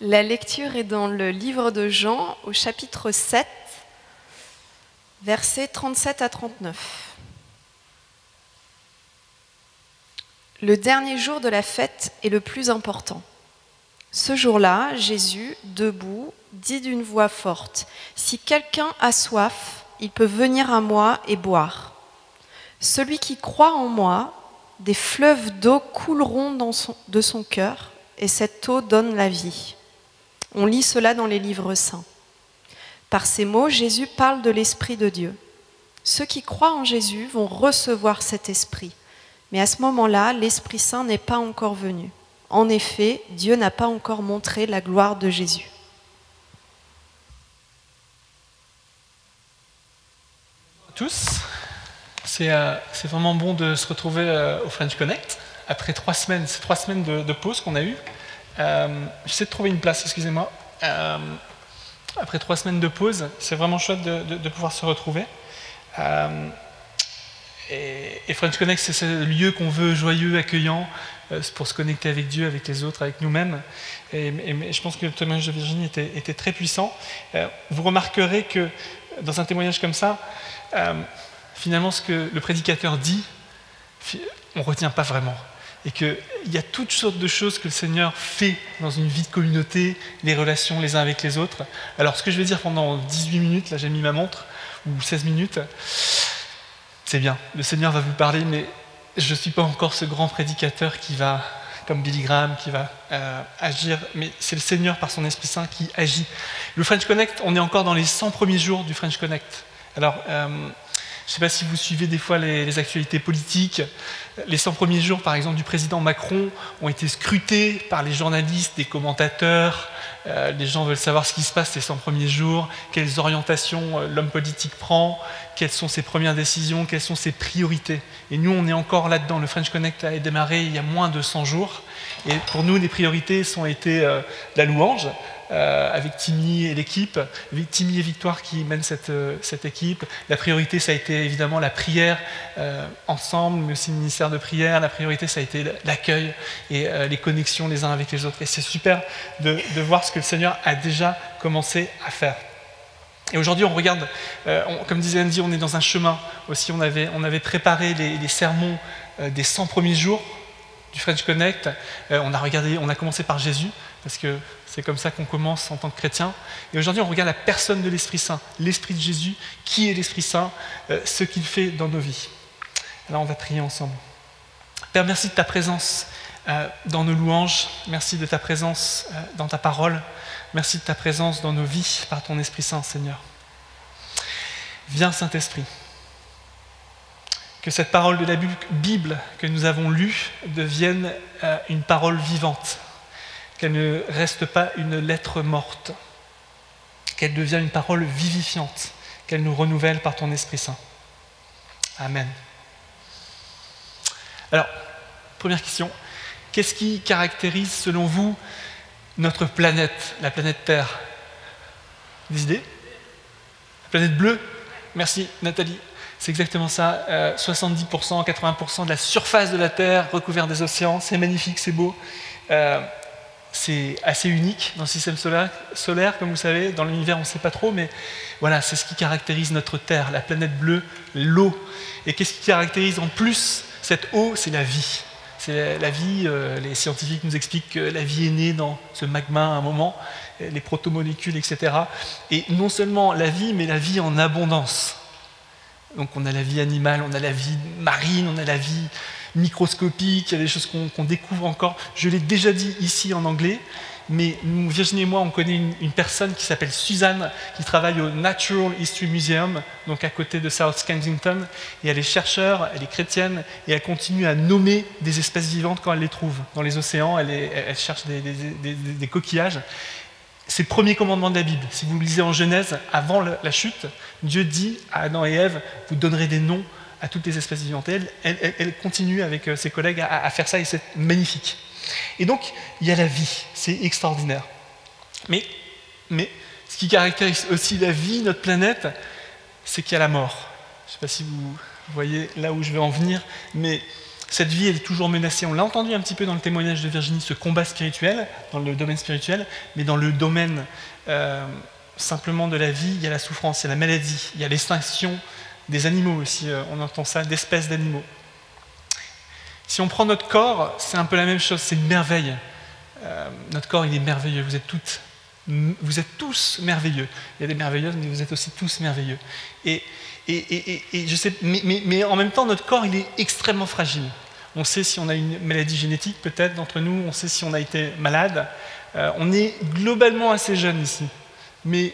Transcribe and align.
La 0.00 0.22
lecture 0.22 0.76
est 0.76 0.84
dans 0.84 1.08
le 1.08 1.32
livre 1.32 1.72
de 1.72 1.88
Jean 1.88 2.36
au 2.44 2.52
chapitre 2.52 3.10
7, 3.10 3.44
versets 5.24 5.66
37 5.66 6.22
à 6.22 6.28
39. 6.28 7.16
Le 10.62 10.76
dernier 10.76 11.18
jour 11.18 11.40
de 11.40 11.48
la 11.48 11.62
fête 11.62 12.12
est 12.22 12.28
le 12.28 12.38
plus 12.38 12.70
important. 12.70 13.22
Ce 14.12 14.36
jour-là, 14.36 14.94
Jésus, 14.94 15.56
debout, 15.64 16.32
dit 16.52 16.80
d'une 16.80 17.02
voix 17.02 17.28
forte, 17.28 17.88
Si 18.14 18.38
quelqu'un 18.38 18.94
a 19.00 19.10
soif, 19.10 19.84
il 19.98 20.10
peut 20.10 20.24
venir 20.24 20.72
à 20.72 20.80
moi 20.80 21.18
et 21.26 21.34
boire. 21.34 21.94
Celui 22.78 23.18
qui 23.18 23.36
croit 23.36 23.74
en 23.74 23.88
moi, 23.88 24.32
des 24.78 24.94
fleuves 24.94 25.58
d'eau 25.58 25.80
couleront 25.80 26.52
de 27.08 27.20
son 27.20 27.42
cœur, 27.42 27.90
et 28.16 28.28
cette 28.28 28.68
eau 28.68 28.80
donne 28.80 29.16
la 29.16 29.28
vie. 29.28 29.74
On 30.54 30.66
lit 30.66 30.82
cela 30.82 31.14
dans 31.14 31.26
les 31.26 31.38
livres 31.38 31.74
saints. 31.74 32.04
Par 33.10 33.26
ces 33.26 33.44
mots, 33.44 33.68
Jésus 33.68 34.06
parle 34.06 34.42
de 34.42 34.50
l'Esprit 34.50 34.96
de 34.96 35.08
Dieu. 35.08 35.34
Ceux 36.04 36.24
qui 36.24 36.42
croient 36.42 36.74
en 36.74 36.84
Jésus 36.84 37.26
vont 37.26 37.46
recevoir 37.46 38.22
cet 38.22 38.48
Esprit. 38.48 38.92
Mais 39.52 39.60
à 39.60 39.66
ce 39.66 39.82
moment-là, 39.82 40.32
l'Esprit 40.32 40.78
Saint 40.78 41.04
n'est 41.04 41.18
pas 41.18 41.38
encore 41.38 41.74
venu. 41.74 42.10
En 42.50 42.68
effet, 42.68 43.22
Dieu 43.30 43.56
n'a 43.56 43.70
pas 43.70 43.86
encore 43.86 44.22
montré 44.22 44.66
la 44.66 44.80
gloire 44.80 45.16
de 45.16 45.30
Jésus. 45.30 45.70
tous, 50.98 51.42
euh, 52.40 52.76
c'est 52.92 53.06
vraiment 53.06 53.32
bon 53.36 53.54
de 53.54 53.76
se 53.76 53.86
retrouver 53.86 54.22
euh, 54.22 54.58
au 54.64 54.68
French 54.68 54.96
Connect 54.96 55.38
après 55.68 55.92
trois 55.92 56.12
semaines, 56.12 56.44
ces 56.48 56.60
trois 56.60 56.74
semaines 56.74 57.04
de, 57.04 57.32
pause 57.32 57.60
qu'on 57.60 57.76
a 57.76 57.82
eues. 57.82 57.96
Euh, 58.58 59.06
J'essaie 59.26 59.44
de 59.44 59.50
trouver 59.50 59.70
une 59.70 59.80
place, 59.80 60.02
excusez-moi. 60.02 60.50
Euh, 60.82 61.18
après 62.20 62.38
trois 62.38 62.56
semaines 62.56 62.80
de 62.80 62.88
pause, 62.88 63.28
c'est 63.38 63.54
vraiment 63.54 63.78
chouette 63.78 64.02
de, 64.02 64.48
pouvoir 64.48 64.72
se 64.72 64.84
retrouver. 64.84 65.24
Euh, 65.98 66.48
et, 67.70 68.34
French 68.34 68.56
Connect, 68.56 68.80
c'est 68.80 68.92
ce 68.92 69.24
lieu 69.24 69.52
qu'on 69.52 69.68
veut 69.68 69.94
joyeux, 69.94 70.36
accueillant, 70.38 70.88
pour 71.54 71.66
se 71.66 71.74
connecter 71.74 72.08
avec 72.08 72.28
Dieu, 72.28 72.46
avec 72.46 72.66
les 72.66 72.82
autres, 72.82 73.02
avec 73.02 73.20
nous-mêmes. 73.20 73.60
Et, 74.12 74.32
je 74.72 74.82
pense 74.82 74.96
que 74.96 75.06
le 75.06 75.12
témoignage 75.12 75.46
de 75.46 75.52
Virginie 75.52 75.84
était, 75.84 76.10
était 76.16 76.34
très 76.34 76.52
puissant. 76.52 76.92
vous 77.70 77.82
remarquerez 77.82 78.44
que 78.44 78.68
dans 79.22 79.40
un 79.40 79.44
témoignage 79.44 79.80
comme 79.80 79.94
ça, 79.94 80.18
finalement, 81.54 81.90
ce 81.90 82.02
que 82.02 82.30
le 82.32 82.40
prédicateur 82.40 82.96
dit, 82.96 83.22
on 84.56 84.60
ne 84.60 84.64
retient 84.64 84.90
pas 84.90 85.02
vraiment 85.02 85.36
et 85.84 85.90
qu'il 85.90 86.16
y 86.52 86.58
a 86.58 86.62
toutes 86.62 86.92
sortes 86.92 87.18
de 87.18 87.28
choses 87.28 87.58
que 87.58 87.64
le 87.64 87.72
Seigneur 87.72 88.14
fait 88.14 88.56
dans 88.80 88.90
une 88.90 89.06
vie 89.06 89.22
de 89.22 89.28
communauté, 89.28 89.96
les 90.24 90.34
relations 90.34 90.80
les 90.80 90.96
uns 90.96 91.00
avec 91.00 91.22
les 91.22 91.38
autres. 91.38 91.64
Alors 91.98 92.16
ce 92.16 92.22
que 92.22 92.30
je 92.30 92.36
vais 92.36 92.44
dire 92.44 92.60
pendant 92.60 92.96
18 92.96 93.38
minutes, 93.38 93.70
là 93.70 93.76
j'ai 93.76 93.88
mis 93.88 94.00
ma 94.00 94.12
montre, 94.12 94.44
ou 94.86 95.00
16 95.00 95.24
minutes, 95.24 95.60
c'est 97.04 97.20
bien, 97.20 97.38
le 97.54 97.62
Seigneur 97.62 97.92
va 97.92 98.00
vous 98.00 98.12
parler, 98.12 98.44
mais 98.44 98.66
je 99.16 99.30
ne 99.30 99.38
suis 99.38 99.50
pas 99.50 99.62
encore 99.62 99.94
ce 99.94 100.04
grand 100.04 100.28
prédicateur 100.28 100.98
qui 101.00 101.14
va, 101.14 101.42
comme 101.86 102.02
Billy 102.02 102.22
Graham, 102.22 102.54
qui 102.62 102.70
va 102.70 102.90
euh, 103.12 103.42
agir, 103.60 103.98
mais 104.14 104.30
c'est 104.40 104.56
le 104.56 104.60
Seigneur 104.60 104.96
par 104.98 105.10
son 105.10 105.24
Esprit 105.24 105.48
Saint 105.48 105.66
qui 105.66 105.88
agit. 105.96 106.26
Le 106.76 106.84
French 106.84 107.04
Connect, 107.06 107.40
on 107.44 107.56
est 107.56 107.60
encore 107.60 107.84
dans 107.84 107.94
les 107.94 108.04
100 108.04 108.30
premiers 108.30 108.58
jours 108.58 108.84
du 108.84 108.94
French 108.94 109.16
Connect. 109.16 109.64
Alors, 109.96 110.16
euh, 110.28 110.68
je 111.28 111.32
ne 111.32 111.34
sais 111.34 111.40
pas 111.40 111.50
si 111.50 111.66
vous 111.66 111.76
suivez 111.76 112.06
des 112.06 112.16
fois 112.16 112.38
les, 112.38 112.78
actualités 112.78 113.18
politiques. 113.18 113.82
Les 114.46 114.56
100 114.56 114.72
premiers 114.72 115.02
jours, 115.02 115.20
par 115.20 115.34
exemple, 115.34 115.56
du 115.56 115.62
président 115.62 116.00
Macron 116.00 116.48
ont 116.80 116.88
été 116.88 117.06
scrutés 117.06 117.74
par 117.90 118.02
les 118.02 118.14
journalistes, 118.14 118.72
des 118.78 118.86
commentateurs. 118.86 119.90
Euh, 120.26 120.52
les 120.52 120.66
gens 120.66 120.86
veulent 120.86 120.96
savoir 120.96 121.26
ce 121.26 121.34
qui 121.34 121.42
se 121.42 121.52
passe 121.52 121.72
ces 121.72 121.82
100 121.82 121.96
premiers 121.96 122.28
jours, 122.28 122.70
quelles 122.92 123.20
orientations 123.20 123.98
euh, 123.98 124.08
l'homme 124.08 124.30
politique 124.30 124.74
prend, 124.76 125.18
quelles 125.54 125.70
sont 125.70 125.86
ses 125.86 126.00
premières 126.00 126.34
décisions, 126.34 126.86
quelles 126.86 127.02
sont 127.02 127.14
ses 127.14 127.32
priorités. 127.32 128.00
Et 128.30 128.38
nous, 128.38 128.50
on 128.50 128.66
est 128.66 128.72
encore 128.72 129.10
là-dedans. 129.10 129.38
Le 129.38 129.46
French 129.46 129.68
Connect 129.68 130.04
a 130.04 130.18
démarré 130.18 130.62
il 130.62 130.74
y 130.74 130.78
a 130.78 130.82
moins 130.82 131.10
de 131.10 131.20
100 131.20 131.44
jours. 131.44 131.82
Et 132.26 132.36
pour 132.52 132.62
nous, 132.62 132.78
les 132.78 132.88
priorités 132.88 133.44
sont 133.44 133.66
été 133.66 134.02
euh, 134.02 134.22
la 134.56 134.64
louange, 134.64 135.08
euh, 135.50 135.90
avec 135.94 136.18
Timmy 136.18 136.66
et 136.66 136.74
l'équipe, 136.74 137.18
Timmy 137.70 137.98
et 137.98 138.02
Victoire 138.02 138.42
qui 138.42 138.64
mènent 138.64 138.82
cette, 138.82 139.08
euh, 139.08 139.36
cette, 139.40 139.64
équipe. 139.64 140.04
La 140.28 140.36
priorité, 140.36 140.78
ça 140.78 140.92
a 140.92 140.94
été 140.94 141.24
évidemment 141.24 141.58
la 141.58 141.70
prière 141.70 142.18
euh, 142.58 142.86
ensemble, 143.06 143.64
mais 143.64 143.72
aussi 143.72 143.90
le 143.90 143.96
ministère 143.96 144.28
de 144.28 144.36
prière. 144.36 144.78
La 144.80 144.90
priorité, 144.90 145.26
ça 145.26 145.40
a 145.40 145.42
été 145.42 145.64
l'accueil 145.86 146.34
et 146.70 146.86
les 147.08 147.16
connexions 147.16 147.66
les 147.66 147.84
uns 147.84 147.92
avec 147.92 148.12
les 148.12 148.26
autres. 148.26 148.42
Et 148.42 148.46
c'est 148.46 148.60
super 148.60 149.00
de, 149.40 149.58
voir 149.80 150.04
ce 150.04 150.12
que 150.12 150.18
le 150.18 150.24
Seigneur 150.24 150.58
a 150.64 150.74
déjà 150.74 151.16
commencé 151.40 151.88
à 152.06 152.10
faire. 152.10 152.36
Et 153.32 153.38
aujourd'hui, 153.38 153.64
on 153.64 153.74
regarde, 153.74 154.06
comme 154.86 155.00
disait 155.00 155.22
Andy, 155.22 155.40
on 155.40 155.52
est 155.52 155.58
dans 155.58 155.76
un 155.76 155.80
chemin 155.80 156.18
aussi. 156.48 156.72
On 156.72 156.80
avait, 156.80 157.40
préparé 157.40 157.94
les, 157.94 158.18
les 158.18 158.28
sermons 158.28 158.78
des 159.18 159.44
100 159.44 159.66
premiers 159.66 159.94
jours 159.94 160.22
du 160.92 161.00
French 161.00 161.22
Connect. 161.22 161.70
on, 162.10 162.34
a 162.34 162.38
regardé, 162.38 162.78
on 162.78 162.88
a 162.88 162.94
commencé 162.94 163.22
par 163.22 163.38
Jésus, 163.38 163.70
parce 164.02 164.18
que 164.18 164.38
c'est 164.70 164.82
comme 164.82 164.98
ça 164.98 165.10
qu'on 165.10 165.24
commence 165.24 165.70
en 165.70 165.76
tant 165.76 165.90
que 165.90 165.96
chrétien. 165.96 166.34
Et 166.74 166.78
aujourd'hui, 166.78 167.02
on 167.02 167.08
regarde 167.08 167.26
la 167.26 167.34
personne 167.34 167.82
de 167.82 167.88
l'Esprit 167.88 168.18
Saint, 168.18 168.40
l'Esprit 168.60 168.94
de 168.94 169.00
Jésus, 169.00 169.34
qui 169.64 169.90
est 169.90 169.94
l'Esprit 169.94 170.22
Saint, 170.22 170.52
euh, 170.90 171.00
ce 171.04 171.24
qu'il 171.24 171.44
fait 171.44 171.68
dans 171.68 171.88
nos 171.88 171.98
vies. 171.98 172.28
Alors, 173.08 173.22
on 173.22 173.24
va 173.24 173.34
prier 173.34 173.60
ensemble. 173.60 173.94
Père, 174.92 175.04
merci 175.04 175.28
de 175.28 175.32
ta 175.32 175.44
présence 175.44 176.06
euh, 176.48 176.68
dans 176.86 177.02
nos 177.02 177.14
louanges. 177.14 177.68
Merci 177.86 178.18
de 178.18 178.26
ta 178.26 178.38
présence 178.38 179.06
euh, 179.12 179.22
dans 179.36 179.48
ta 179.48 179.58
parole. 179.58 180.02
Merci 180.52 180.78
de 180.78 180.82
ta 180.82 180.94
présence 180.94 181.40
dans 181.40 181.52
nos 181.52 181.64
vies 181.64 182.06
par 182.10 182.22
ton 182.22 182.38
Esprit 182.38 182.62
Saint, 182.62 182.82
Seigneur. 182.82 183.20
Viens, 184.90 185.12
Saint-Esprit. 185.12 185.64
Que 187.62 187.70
cette 187.70 187.90
parole 187.90 188.18
de 188.18 188.26
la 188.26 188.36
Bible 188.70 189.18
que 189.38 189.46
nous 189.46 189.64
avons 189.64 189.90
lue 189.90 190.30
devienne 190.46 191.12
une 191.68 191.82
parole 191.82 192.16
vivante 192.16 192.78
qu'elle 193.58 193.72
ne 193.72 194.02
reste 194.08 194.46
pas 194.46 194.70
une 194.76 194.98
lettre 194.98 195.42
morte, 195.42 195.92
qu'elle 197.16 197.34
devienne 197.34 197.64
une 197.64 197.70
parole 197.70 198.04
vivifiante, 198.04 198.92
qu'elle 199.26 199.42
nous 199.42 199.54
renouvelle 199.54 200.00
par 200.00 200.14
ton 200.14 200.30
Esprit 200.30 200.58
Saint. 200.58 200.76
Amen. 201.98 202.28
Alors, 204.52 204.66
première 205.38 205.60
question, 205.60 205.90
qu'est-ce 206.52 206.74
qui 206.74 207.00
caractérise 207.00 207.72
selon 207.72 208.06
vous 208.06 208.36
notre 209.18 209.46
planète, 209.46 210.14
la 210.22 210.30
planète 210.30 210.64
Terre? 210.64 211.00
Des 212.30 212.42
idées? 212.42 212.62
La 213.84 213.90
planète 213.90 214.16
bleue? 214.16 214.40
Merci 214.94 215.28
Nathalie. 215.42 215.78
C'est 216.18 216.30
exactement 216.30 216.68
ça. 216.68 217.04
70%, 217.36 218.20
euh, 218.20 218.22
80% 218.22 218.84
de 218.84 218.90
la 218.90 218.96
surface 218.96 219.50
de 219.50 219.56
la 219.56 219.68
Terre 219.68 220.10
recouverte 220.12 220.48
des 220.48 220.62
océans. 220.62 221.00
C'est 221.00 221.18
magnifique, 221.18 221.58
c'est 221.58 221.72
beau. 221.72 221.96
Euh, 222.50 222.80
c'est 223.52 223.96
assez 224.02 224.28
unique 224.28 224.74
dans 224.76 224.82
le 224.82 224.88
système 224.88 225.16
solaire, 225.16 226.18
comme 226.18 226.30
vous 226.30 226.36
savez. 226.36 226.72
Dans 226.72 226.84
l'univers, 226.84 227.16
on 227.16 227.20
ne 227.20 227.24
sait 227.24 227.38
pas 227.38 227.50
trop, 227.50 227.72
mais 227.72 227.88
voilà, 228.40 228.60
c'est 228.60 228.76
ce 228.76 228.84
qui 228.84 228.94
caractérise 228.94 229.52
notre 229.52 229.78
Terre, 229.78 230.10
la 230.10 230.20
planète 230.20 230.56
bleue, 230.58 230.82
l'eau. 231.14 231.56
Et 232.06 232.12
qu'est-ce 232.12 232.34
qui 232.34 232.46
caractérise 232.46 232.98
en 232.98 233.08
plus 233.08 233.64
cette 233.82 234.08
eau? 234.12 234.34
C'est 234.36 234.50
la 234.50 234.62
vie. 234.62 235.02
C'est 235.38 235.78
la 235.78 235.90
vie, 235.90 236.24
euh, 236.26 236.58
les 236.60 236.74
scientifiques 236.74 237.24
nous 237.24 237.36
expliquent 237.36 237.70
que 237.70 237.78
la 237.78 238.02
vie 238.02 238.26
est 238.26 238.30
née 238.30 238.52
dans 238.52 238.78
ce 238.92 239.06
magma 239.06 239.40
à 239.40 239.50
un 239.50 239.60
moment, 239.60 239.96
les 240.40 240.60
protomolécules, 240.60 241.36
etc. 241.36 241.72
Et 242.30 242.44
non 242.50 242.68
seulement 242.68 243.12
la 243.12 243.30
vie, 243.30 243.54
mais 243.54 243.66
la 243.66 243.78
vie 243.78 244.00
en 244.00 244.18
abondance. 244.18 244.96
Donc 245.96 246.10
on 246.16 246.26
a 246.26 246.32
la 246.32 246.42
vie 246.42 246.60
animale, 246.60 247.02
on 247.08 247.14
a 247.14 247.20
la 247.20 247.32
vie 247.32 247.56
marine, 247.78 248.28
on 248.28 248.36
a 248.36 248.44
la 248.44 248.56
vie 248.56 248.88
microscopique, 249.34 250.30
il 250.30 250.34
y 250.34 250.38
a 250.38 250.42
des 250.42 250.48
choses 250.48 250.66
qu'on 250.66 251.04
découvre 251.04 251.46
encore. 251.46 251.76
Je 251.94 252.08
l'ai 252.08 252.20
déjà 252.20 252.52
dit 252.52 252.74
ici 252.80 253.14
en 253.14 253.24
anglais, 253.24 253.60
mais 254.10 254.38
Virginie 254.42 255.02
et 255.02 255.06
moi, 255.06 255.20
on 255.20 255.30
connaît 255.30 255.60
une, 255.80 255.92
personne 255.92 256.34
qui 256.34 256.44
s'appelle 256.44 256.72
Suzanne, 256.72 257.30
qui 257.56 257.64
travaille 257.64 258.00
au 258.00 258.10
Natural 258.10 258.72
History 258.80 259.06
Museum, 259.06 259.62
donc 259.86 260.02
à 260.02 260.10
côté 260.10 260.40
de 260.40 260.48
South 260.48 260.82
Kensington, 260.86 261.46
et 261.84 261.88
elle 261.88 261.98
est 261.98 262.02
chercheure, 262.02 262.70
elle 262.74 262.82
est 262.82 262.90
chrétienne, 262.90 263.44
et 263.66 263.72
elle 263.72 263.82
continue 263.82 264.26
à 264.26 264.34
nommer 264.34 264.86
des 265.02 265.18
espèces 265.18 265.48
vivantes 265.48 265.80
quand 265.82 265.92
elle 265.92 265.98
les 266.00 266.08
trouve. 266.08 266.36
Dans 266.54 266.62
les 266.62 266.78
océans, 266.78 267.18
elle, 267.18 267.76
cherche 267.76 268.04
des, 268.06 269.06
coquillages. 269.08 269.60
C'est 270.46 270.62
le 270.62 270.68
premier 270.68 270.94
commandement 270.94 271.28
de 271.28 271.36
la 271.36 271.42
Bible. 271.42 271.62
Si 271.70 271.84
vous 271.84 272.00
lisez 272.00 272.22
en 272.22 272.32
Genèse, 272.32 272.78
avant 272.90 273.20
la 273.20 273.50
chute, 273.50 273.86
Dieu 274.22 274.44
dit 274.44 274.78
à 274.90 275.02
Adam 275.02 275.26
et 275.26 275.34
Ève, 275.34 275.60
vous 275.90 275.96
donnerez 275.96 276.28
des 276.28 276.40
noms 276.40 276.64
à 277.00 277.08
toutes 277.08 277.26
les 277.26 277.38
espèces 277.38 277.62
vivantes. 277.62 277.88
elle, 277.88 278.74
continue 278.82 279.22
avec 279.22 279.48
euh, 279.48 279.56
ses 279.56 279.70
collègues 279.70 280.00
à, 280.00 280.28
faire 280.30 280.48
ça 280.48 280.58
et 280.58 280.64
c'est 280.64 280.80
magnifique. 280.96 281.56
Et 282.18 282.26
donc, 282.26 282.52
il 282.80 282.86
y 282.86 282.92
a 282.92 282.96
la 282.96 283.06
vie, 283.06 283.44
c'est 283.54 283.82
extraordinaire. 283.82 284.44
Mais, 285.28 285.44
mais 286.10 286.28
ce 286.68 286.76
qui 286.76 286.88
caractérise 286.88 287.46
aussi 287.50 287.78
la 287.78 287.92
vie, 287.92 288.22
notre 288.22 288.40
planète, 288.40 288.88
c'est 289.64 289.82
qu'il 289.82 289.92
y 289.92 289.96
a 289.96 290.00
la 290.00 290.08
mort. 290.08 290.48
Je 290.86 290.90
ne 290.90 290.92
sais 290.94 290.98
pas 291.00 291.08
si 291.08 291.22
vous 291.22 291.56
voyez 291.94 292.28
là 292.36 292.52
où 292.52 292.62
je 292.62 292.72
vais 292.72 292.78
en 292.78 292.90
venir, 292.90 293.22
mais 293.54 293.80
cette 294.30 294.48
vie 294.48 294.68
elle 294.68 294.76
est 294.76 294.80
toujours 294.80 295.08
menacée. 295.08 295.46
On 295.46 295.54
l'a 295.54 295.64
entendu 295.64 295.94
un 295.94 296.00
petit 296.00 296.14
peu 296.14 296.26
dans 296.26 296.34
le 296.34 296.40
témoignage 296.40 296.82
de 296.82 296.88
Virginie, 296.88 297.20
ce 297.20 297.34
combat 297.34 297.64
spirituel, 297.64 298.26
dans 298.52 298.58
le 298.58 298.74
domaine 298.74 298.96
spirituel, 298.96 299.46
mais 299.76 299.84
dans 299.84 299.96
le 299.96 300.12
domaine 300.12 300.64
euh, 301.08 301.46
simplement 301.96 302.48
de 302.48 302.56
la 302.56 302.70
vie, 302.70 302.94
il 302.94 303.02
y 303.02 303.06
a 303.06 303.10
la 303.10 303.18
souffrance, 303.18 303.62
il 303.62 303.64
y 303.64 303.70
a 303.70 303.70
la 303.70 303.76
maladie, 303.76 304.30
il 304.34 304.40
y 304.40 304.44
a 304.44 304.48
l'extinction 304.48 305.18
des 305.68 305.86
animaux 305.86 306.20
aussi, 306.20 306.50
euh, 306.50 306.62
on 306.70 306.80
entend 306.80 307.04
ça, 307.04 307.24
d'espèces 307.24 307.68
d'animaux. 307.68 308.04
Si 309.66 309.80
on 309.80 309.88
prend 309.88 310.06
notre 310.06 310.28
corps, 310.28 310.74
c'est 310.78 310.96
un 310.96 311.04
peu 311.04 311.16
la 311.16 311.26
même 311.26 311.38
chose, 311.38 311.60
c'est 311.60 311.74
une 311.74 311.86
merveille. 311.86 312.34
Euh, 313.02 313.28
notre 313.52 313.68
corps, 313.68 313.84
il 313.84 313.94
est 313.94 314.00
merveilleux, 314.00 314.42
vous 314.42 314.56
êtes 314.56 314.66
toutes, 314.66 315.00
vous 315.46 316.00
êtes 316.00 316.16
tous 316.16 316.60
merveilleux. 316.62 317.06
Il 317.38 317.42
y 317.42 317.44
a 317.44 317.48
des 317.48 317.54
merveilleuses, 317.54 317.94
mais 317.96 318.06
vous 318.06 318.22
êtes 318.22 318.32
aussi 318.32 318.50
tous 318.50 318.80
merveilleux. 318.80 319.18
Et, 319.64 319.82
et, 320.26 321.06
je 321.06 321.16
sais, 321.16 321.32
mais, 321.42 322.04
en 322.04 322.16
même 322.16 322.30
temps, 322.30 322.44
notre 322.44 322.64
corps, 322.64 322.84
il 322.84 322.94
est 322.94 323.06
extrêmement 323.16 323.66
fragile. 323.66 324.08
On 324.56 324.64
sait 324.64 324.84
si 324.84 324.98
on 325.00 325.08
a 325.08 325.14
une 325.14 325.38
maladie 325.40 325.76
génétique, 325.76 326.16
peut-être 326.22 326.54
d'entre 326.54 326.80
nous, 326.80 327.04
on 327.06 327.12
sait 327.12 327.28
si 327.28 327.44
on 327.44 327.52
a 327.52 327.60
été 327.60 327.92
malade. 327.98 328.46
Euh, 328.96 329.10
on 329.18 329.32
est 329.32 329.54
globalement 329.74 330.30
assez 330.30 330.56
jeune 330.56 330.82
ici. 330.82 331.06
Mais 331.64 331.92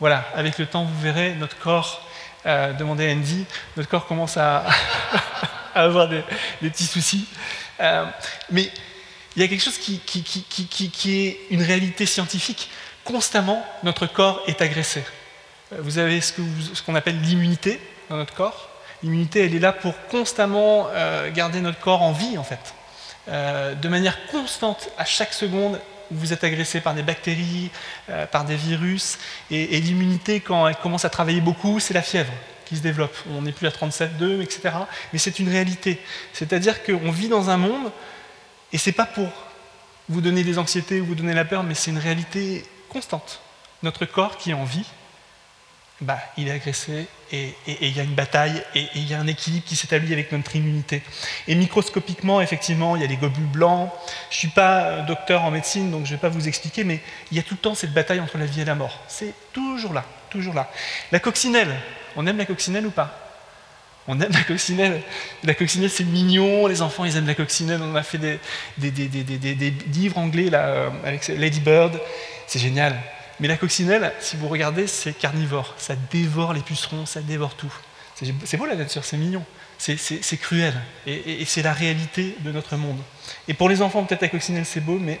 voilà, 0.00 0.26
avec 0.34 0.58
le 0.58 0.66
temps, 0.66 0.84
vous 0.84 1.00
verrez, 1.00 1.34
notre 1.34 1.58
corps, 1.58 2.08
euh, 2.46 2.72
demandez 2.72 3.08
à 3.08 3.12
Andy, 3.12 3.44
notre 3.76 3.88
corps 3.88 4.06
commence 4.06 4.36
à, 4.36 4.64
avoir 5.74 6.08
des, 6.08 6.22
petits 6.60 6.84
soucis. 6.84 7.26
Euh, 7.80 8.04
mais 8.50 8.70
il 9.36 9.42
y 9.42 9.44
a 9.44 9.48
quelque 9.48 9.62
chose 9.62 9.78
qui, 9.78 10.00
est 11.06 11.38
une 11.50 11.62
réalité 11.62 12.06
scientifique. 12.06 12.70
Constamment, 13.04 13.64
notre 13.82 14.06
corps 14.06 14.42
est 14.46 14.62
agressé. 14.62 15.04
Euh, 15.72 15.76
vous 15.80 15.98
avez 15.98 16.20
ce 16.20 16.32
qu'on 16.84 16.94
appelle 16.94 17.20
l'immunité 17.20 17.80
dans 18.08 18.16
notre 18.16 18.34
corps. 18.34 18.70
L'immunité, 19.02 19.44
elle 19.44 19.54
est 19.54 19.60
là 19.60 19.72
pour 19.72 19.94
constamment 20.08 20.88
euh, 20.92 21.30
garder 21.30 21.60
notre 21.60 21.80
corps 21.80 22.02
en 22.02 22.12
vie, 22.12 22.38
en 22.38 22.44
fait. 22.44 22.74
de 23.28 23.88
manière 23.88 24.26
constante, 24.26 24.90
à 24.96 25.04
chaque 25.04 25.32
seconde, 25.32 25.80
vous 26.10 26.32
êtes 26.32 26.44
agressé 26.44 26.80
par 26.80 26.94
des 26.94 27.02
bactéries, 27.02 27.70
par 28.30 28.44
des 28.44 28.56
virus. 28.56 29.18
Et, 29.50 29.76
et 29.76 29.80
l'immunité, 29.80 30.40
quand 30.40 30.68
elle 30.68 30.76
commence 30.76 31.04
à 31.04 31.10
travailler 31.10 31.40
beaucoup, 31.40 31.80
c'est 31.80 31.94
la 31.94 32.02
fièvre 32.02 32.32
qui 32.64 32.76
se 32.76 32.82
développe. 32.82 33.16
On 33.30 33.42
n'est 33.42 33.52
plus 33.52 33.66
à 33.66 33.70
37,2, 33.70 34.42
etc. 34.42 34.74
Mais 35.12 35.18
c'est 35.18 35.38
une 35.38 35.48
réalité. 35.48 36.00
C'est-à-dire 36.32 36.82
qu'on 36.82 37.10
vit 37.10 37.28
dans 37.28 37.50
un 37.50 37.56
monde, 37.56 37.92
et 38.72 38.78
c'est 38.78 38.92
pas 38.92 39.06
pour 39.06 39.28
vous 40.08 40.20
donner 40.20 40.44
des 40.44 40.58
anxiétés 40.58 41.00
ou 41.00 41.06
vous 41.06 41.14
donner 41.14 41.34
la 41.34 41.44
peur, 41.44 41.62
mais 41.62 41.74
c'est 41.74 41.90
une 41.90 41.98
réalité 41.98 42.64
constante. 42.88 43.40
Notre 43.82 44.04
corps 44.04 44.36
qui 44.36 44.50
est 44.50 44.54
en 44.54 44.64
vie, 44.64 44.86
bah, 46.00 46.18
il 46.36 46.48
est 46.48 46.52
agressé 46.52 47.06
et 47.66 47.86
il 47.86 47.96
y 47.96 48.00
a 48.00 48.02
une 48.02 48.14
bataille 48.14 48.62
et 48.74 48.86
il 48.94 49.08
y 49.08 49.14
a 49.14 49.20
un 49.20 49.26
équilibre 49.26 49.64
qui 49.64 49.76
s'établit 49.76 50.12
avec 50.12 50.32
notre 50.32 50.54
immunité. 50.56 51.02
Et 51.48 51.54
microscopiquement, 51.54 52.40
effectivement, 52.40 52.96
il 52.96 53.02
y 53.02 53.04
a 53.04 53.08
des 53.08 53.16
globules 53.16 53.44
blancs. 53.44 53.90
Je 54.30 54.36
ne 54.36 54.38
suis 54.38 54.48
pas 54.48 55.00
docteur 55.02 55.44
en 55.44 55.50
médecine, 55.50 55.90
donc 55.90 56.06
je 56.06 56.12
ne 56.12 56.16
vais 56.16 56.20
pas 56.20 56.28
vous 56.28 56.48
expliquer, 56.48 56.84
mais 56.84 57.00
il 57.30 57.36
y 57.36 57.40
a 57.40 57.42
tout 57.42 57.54
le 57.54 57.60
temps 57.60 57.74
cette 57.74 57.92
bataille 57.92 58.20
entre 58.20 58.38
la 58.38 58.46
vie 58.46 58.60
et 58.60 58.64
la 58.64 58.74
mort. 58.74 59.00
C'est 59.08 59.34
toujours 59.52 59.92
là, 59.92 60.04
toujours 60.30 60.54
là. 60.54 60.70
La 61.12 61.20
coccinelle, 61.20 61.74
on 62.16 62.26
aime 62.26 62.38
la 62.38 62.46
coccinelle 62.46 62.86
ou 62.86 62.90
pas? 62.90 63.20
On 64.06 64.20
aime 64.20 64.32
la 64.32 64.42
coccinelle. 64.42 65.00
La 65.44 65.54
coccinelle, 65.54 65.90
c'est 65.90 66.04
mignon, 66.04 66.66
les 66.66 66.82
enfants, 66.82 67.04
ils 67.04 67.16
aiment 67.16 67.26
la 67.26 67.34
coccinelle. 67.34 67.80
On 67.82 67.94
a 67.94 68.02
fait 68.02 68.18
des, 68.18 68.38
des, 68.76 69.74
livres 69.92 70.18
anglais 70.18 70.50
là, 70.50 70.66
euh, 70.66 70.90
avec 71.04 71.26
Lady 71.28 71.60
Bird, 71.60 71.98
c'est 72.46 72.58
génial. 72.58 73.00
Mais 73.40 73.48
la 73.48 73.56
coccinelle, 73.56 74.12
si 74.20 74.36
vous 74.36 74.48
regardez, 74.48 74.86
c'est 74.86 75.12
carnivore. 75.12 75.74
Ça 75.76 75.94
dévore 76.10 76.52
les 76.52 76.60
pucerons, 76.60 77.06
ça 77.06 77.20
dévore 77.20 77.54
tout. 77.54 77.72
C'est 78.44 78.56
beau 78.56 78.66
la 78.66 78.76
nature, 78.76 79.04
c'est 79.04 79.16
mignon. 79.16 79.44
C'est 79.78 80.36
cruel. 80.38 80.74
Et, 81.06 81.44
c'est 81.44 81.62
la 81.62 81.72
réalité 81.72 82.36
de 82.40 82.52
notre 82.52 82.76
monde. 82.76 83.00
Et 83.48 83.54
pour 83.54 83.68
les 83.68 83.82
enfants, 83.82 84.04
peut-être 84.04 84.22
la 84.22 84.28
coccinelle, 84.28 84.64
c'est 84.64 84.80
beau, 84.80 84.98
mais 84.98 85.20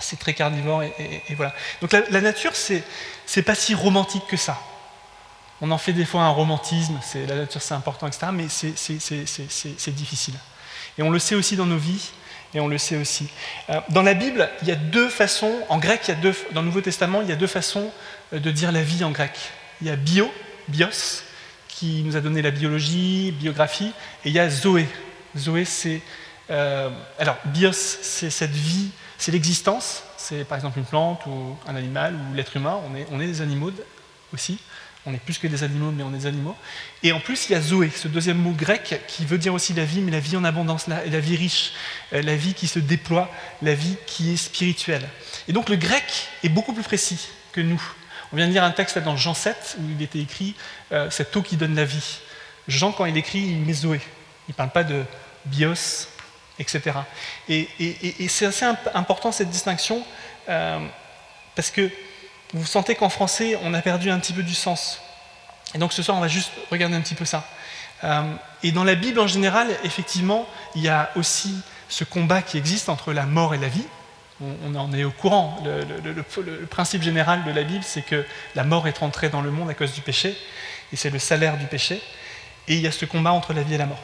c'est 0.00 0.18
très 0.18 0.34
carnivore. 0.34 0.82
Et, 0.82 1.22
voilà. 1.36 1.54
Donc 1.80 1.92
la, 1.92 2.02
la 2.10 2.20
nature, 2.20 2.52
c'est 2.54 3.42
pas 3.42 3.54
si 3.54 3.74
romantique 3.74 4.26
que 4.28 4.36
ça. 4.36 4.58
On 5.60 5.70
en 5.70 5.78
fait 5.78 5.92
des 5.92 6.04
fois 6.04 6.22
un 6.22 6.30
romantisme, 6.30 7.00
la 7.26 7.34
nature 7.34 7.60
c'est 7.60 7.74
important, 7.74 8.06
etc., 8.06 8.28
mais 8.32 8.46
c'est, 8.48 9.90
difficile. 9.90 10.34
Et 10.96 11.02
on 11.02 11.10
le 11.10 11.18
sait 11.18 11.34
aussi 11.34 11.56
dans 11.56 11.66
nos 11.66 11.78
vies, 11.78 12.10
et 12.54 12.60
on 12.60 12.68
le 12.68 12.78
sait 12.78 12.96
aussi. 12.96 13.28
Euh, 13.70 13.80
dans 13.90 14.02
la 14.02 14.14
Bible, 14.14 14.48
il 14.62 14.68
y 14.68 14.72
a 14.72 14.76
deux 14.76 15.08
façons, 15.08 15.52
en 15.68 15.78
grec, 15.78 16.10
dans 16.52 16.60
le 16.60 16.66
Nouveau 16.66 16.80
Testament, 16.80 17.22
il 17.22 17.28
y 17.28 17.32
a 17.32 17.36
deux 17.36 17.46
façons 17.46 17.90
euh, 18.32 18.38
de 18.38 18.50
dire 18.50 18.72
la 18.72 18.82
vie 18.82 19.04
en 19.04 19.10
grec. 19.10 19.32
Il 19.80 19.86
y 19.86 19.90
a 19.90 19.96
bio, 19.96 20.30
bios, 20.68 21.22
qui 21.68 22.02
nous 22.04 22.16
a 22.16 22.20
donné 22.20 22.42
la 22.42 22.50
biologie, 22.50 23.32
biographie, 23.32 23.92
et 24.24 24.28
il 24.28 24.32
y 24.32 24.38
a 24.38 24.48
zoé. 24.48 24.86
Zoé, 25.36 25.64
c'est. 25.64 26.00
Euh, 26.50 26.90
alors, 27.18 27.36
bios, 27.44 27.72
c'est 27.72 28.30
cette 28.30 28.50
vie, 28.50 28.90
c'est 29.18 29.32
l'existence, 29.32 30.02
c'est 30.16 30.44
par 30.44 30.56
exemple 30.56 30.78
une 30.78 30.86
plante 30.86 31.26
ou 31.26 31.56
un 31.66 31.76
animal 31.76 32.14
ou 32.14 32.34
l'être 32.34 32.56
humain, 32.56 32.80
on 33.12 33.20
est 33.20 33.26
des 33.26 33.42
animaux 33.42 33.70
aussi. 34.32 34.58
On 35.08 35.14
est 35.14 35.18
plus 35.18 35.38
que 35.38 35.46
des 35.46 35.64
animaux, 35.64 35.90
mais 35.90 36.02
on 36.02 36.10
est 36.10 36.18
des 36.18 36.26
animaux. 36.26 36.54
Et 37.02 37.12
en 37.12 37.20
plus, 37.20 37.48
il 37.48 37.52
y 37.52 37.54
a 37.54 37.62
Zoé, 37.62 37.90
ce 37.94 38.08
deuxième 38.08 38.36
mot 38.36 38.52
grec 38.52 39.00
qui 39.08 39.24
veut 39.24 39.38
dire 39.38 39.54
aussi 39.54 39.72
la 39.72 39.86
vie, 39.86 40.02
mais 40.02 40.12
la 40.12 40.20
vie 40.20 40.36
en 40.36 40.44
abondance, 40.44 40.86
la, 40.86 41.00
vie 41.20 41.36
riche, 41.36 41.72
euh, 42.12 42.20
la 42.20 42.36
vie 42.36 42.52
qui 42.52 42.68
se 42.68 42.78
déploie, 42.78 43.30
la 43.62 43.72
vie 43.74 43.96
qui 44.06 44.34
est 44.34 44.36
spirituelle. 44.36 45.08
Et 45.48 45.54
donc 45.54 45.70
le 45.70 45.76
grec 45.76 46.28
est 46.44 46.50
beaucoup 46.50 46.74
plus 46.74 46.82
précis 46.82 47.28
que 47.52 47.62
nous. 47.62 47.82
On 48.32 48.36
vient 48.36 48.46
de 48.46 48.52
lire 48.52 48.64
un 48.64 48.70
texte 48.70 48.98
dans 48.98 49.16
Jean 49.16 49.32
7 49.32 49.78
où 49.80 49.82
il 49.96 50.02
était 50.02 50.18
écrit 50.18 50.54
euh, 50.92 51.08
cette 51.08 51.34
eau 51.34 51.40
qui 51.40 51.56
donne 51.56 51.74
la 51.74 51.86
vie. 51.86 52.18
Jean, 52.68 52.92
quand 52.92 53.06
il 53.06 53.16
écrit, 53.16 53.38
il 53.38 53.60
met 53.60 53.72
Zoé. 53.72 54.02
Il 54.48 54.52
ne 54.52 54.56
parle 54.56 54.70
pas 54.70 54.84
de 54.84 55.04
bios, 55.46 56.08
etc. 56.58 56.98
Et, 57.48 57.68
c'est 58.28 58.44
assez 58.44 58.66
important 58.92 59.32
cette 59.32 59.48
distinction 59.48 60.04
euh, 60.50 60.86
parce 61.54 61.70
que 61.70 61.90
vous 62.54 62.66
sentez 62.66 62.94
qu'en 62.94 63.08
français, 63.08 63.58
on 63.62 63.74
a 63.74 63.82
perdu 63.82 64.10
un 64.10 64.18
petit 64.18 64.32
peu 64.32 64.42
du 64.42 64.54
sens. 64.54 65.00
Et 65.74 65.78
donc 65.78 65.92
ce 65.92 66.02
soir, 66.02 66.16
on 66.16 66.20
va 66.20 66.28
juste 66.28 66.50
regarder 66.70 66.96
un 66.96 67.00
petit 67.00 67.14
peu 67.14 67.24
ça. 67.24 67.46
Euh, 68.04 68.22
et 68.62 68.72
dans 68.72 68.84
la 68.84 68.94
Bible 68.94 69.20
en 69.20 69.26
général, 69.26 69.68
effectivement, 69.84 70.46
il 70.74 70.82
y 70.82 70.88
a 70.88 71.10
aussi 71.16 71.54
ce 71.88 72.04
combat 72.04 72.42
qui 72.42 72.56
existe 72.56 72.88
entre 72.88 73.12
la 73.12 73.26
mort 73.26 73.54
et 73.54 73.58
la 73.58 73.68
vie. 73.68 73.86
On, 74.40 74.76
en 74.76 74.92
est 74.92 75.02
au 75.02 75.10
courant. 75.10 75.60
Le, 75.64 76.66
principe 76.66 77.02
général 77.02 77.42
de 77.42 77.50
la 77.50 77.64
Bible, 77.64 77.82
c'est 77.82 78.02
que 78.02 78.24
la 78.54 78.62
mort 78.62 78.86
est 78.86 79.02
entrée 79.02 79.30
dans 79.30 79.40
le 79.40 79.50
monde 79.50 79.68
à 79.68 79.74
cause 79.74 79.92
du 79.92 80.00
péché, 80.00 80.38
et 80.92 80.96
c'est 80.96 81.10
le 81.10 81.18
salaire 81.18 81.56
du 81.56 81.66
péché. 81.66 82.00
Et 82.68 82.76
il 82.76 82.80
y 82.80 82.86
a 82.86 82.92
ce 82.92 83.04
combat 83.04 83.32
entre 83.32 83.52
la 83.52 83.62
vie 83.62 83.74
et 83.74 83.78
la 83.78 83.86
mort. 83.86 84.02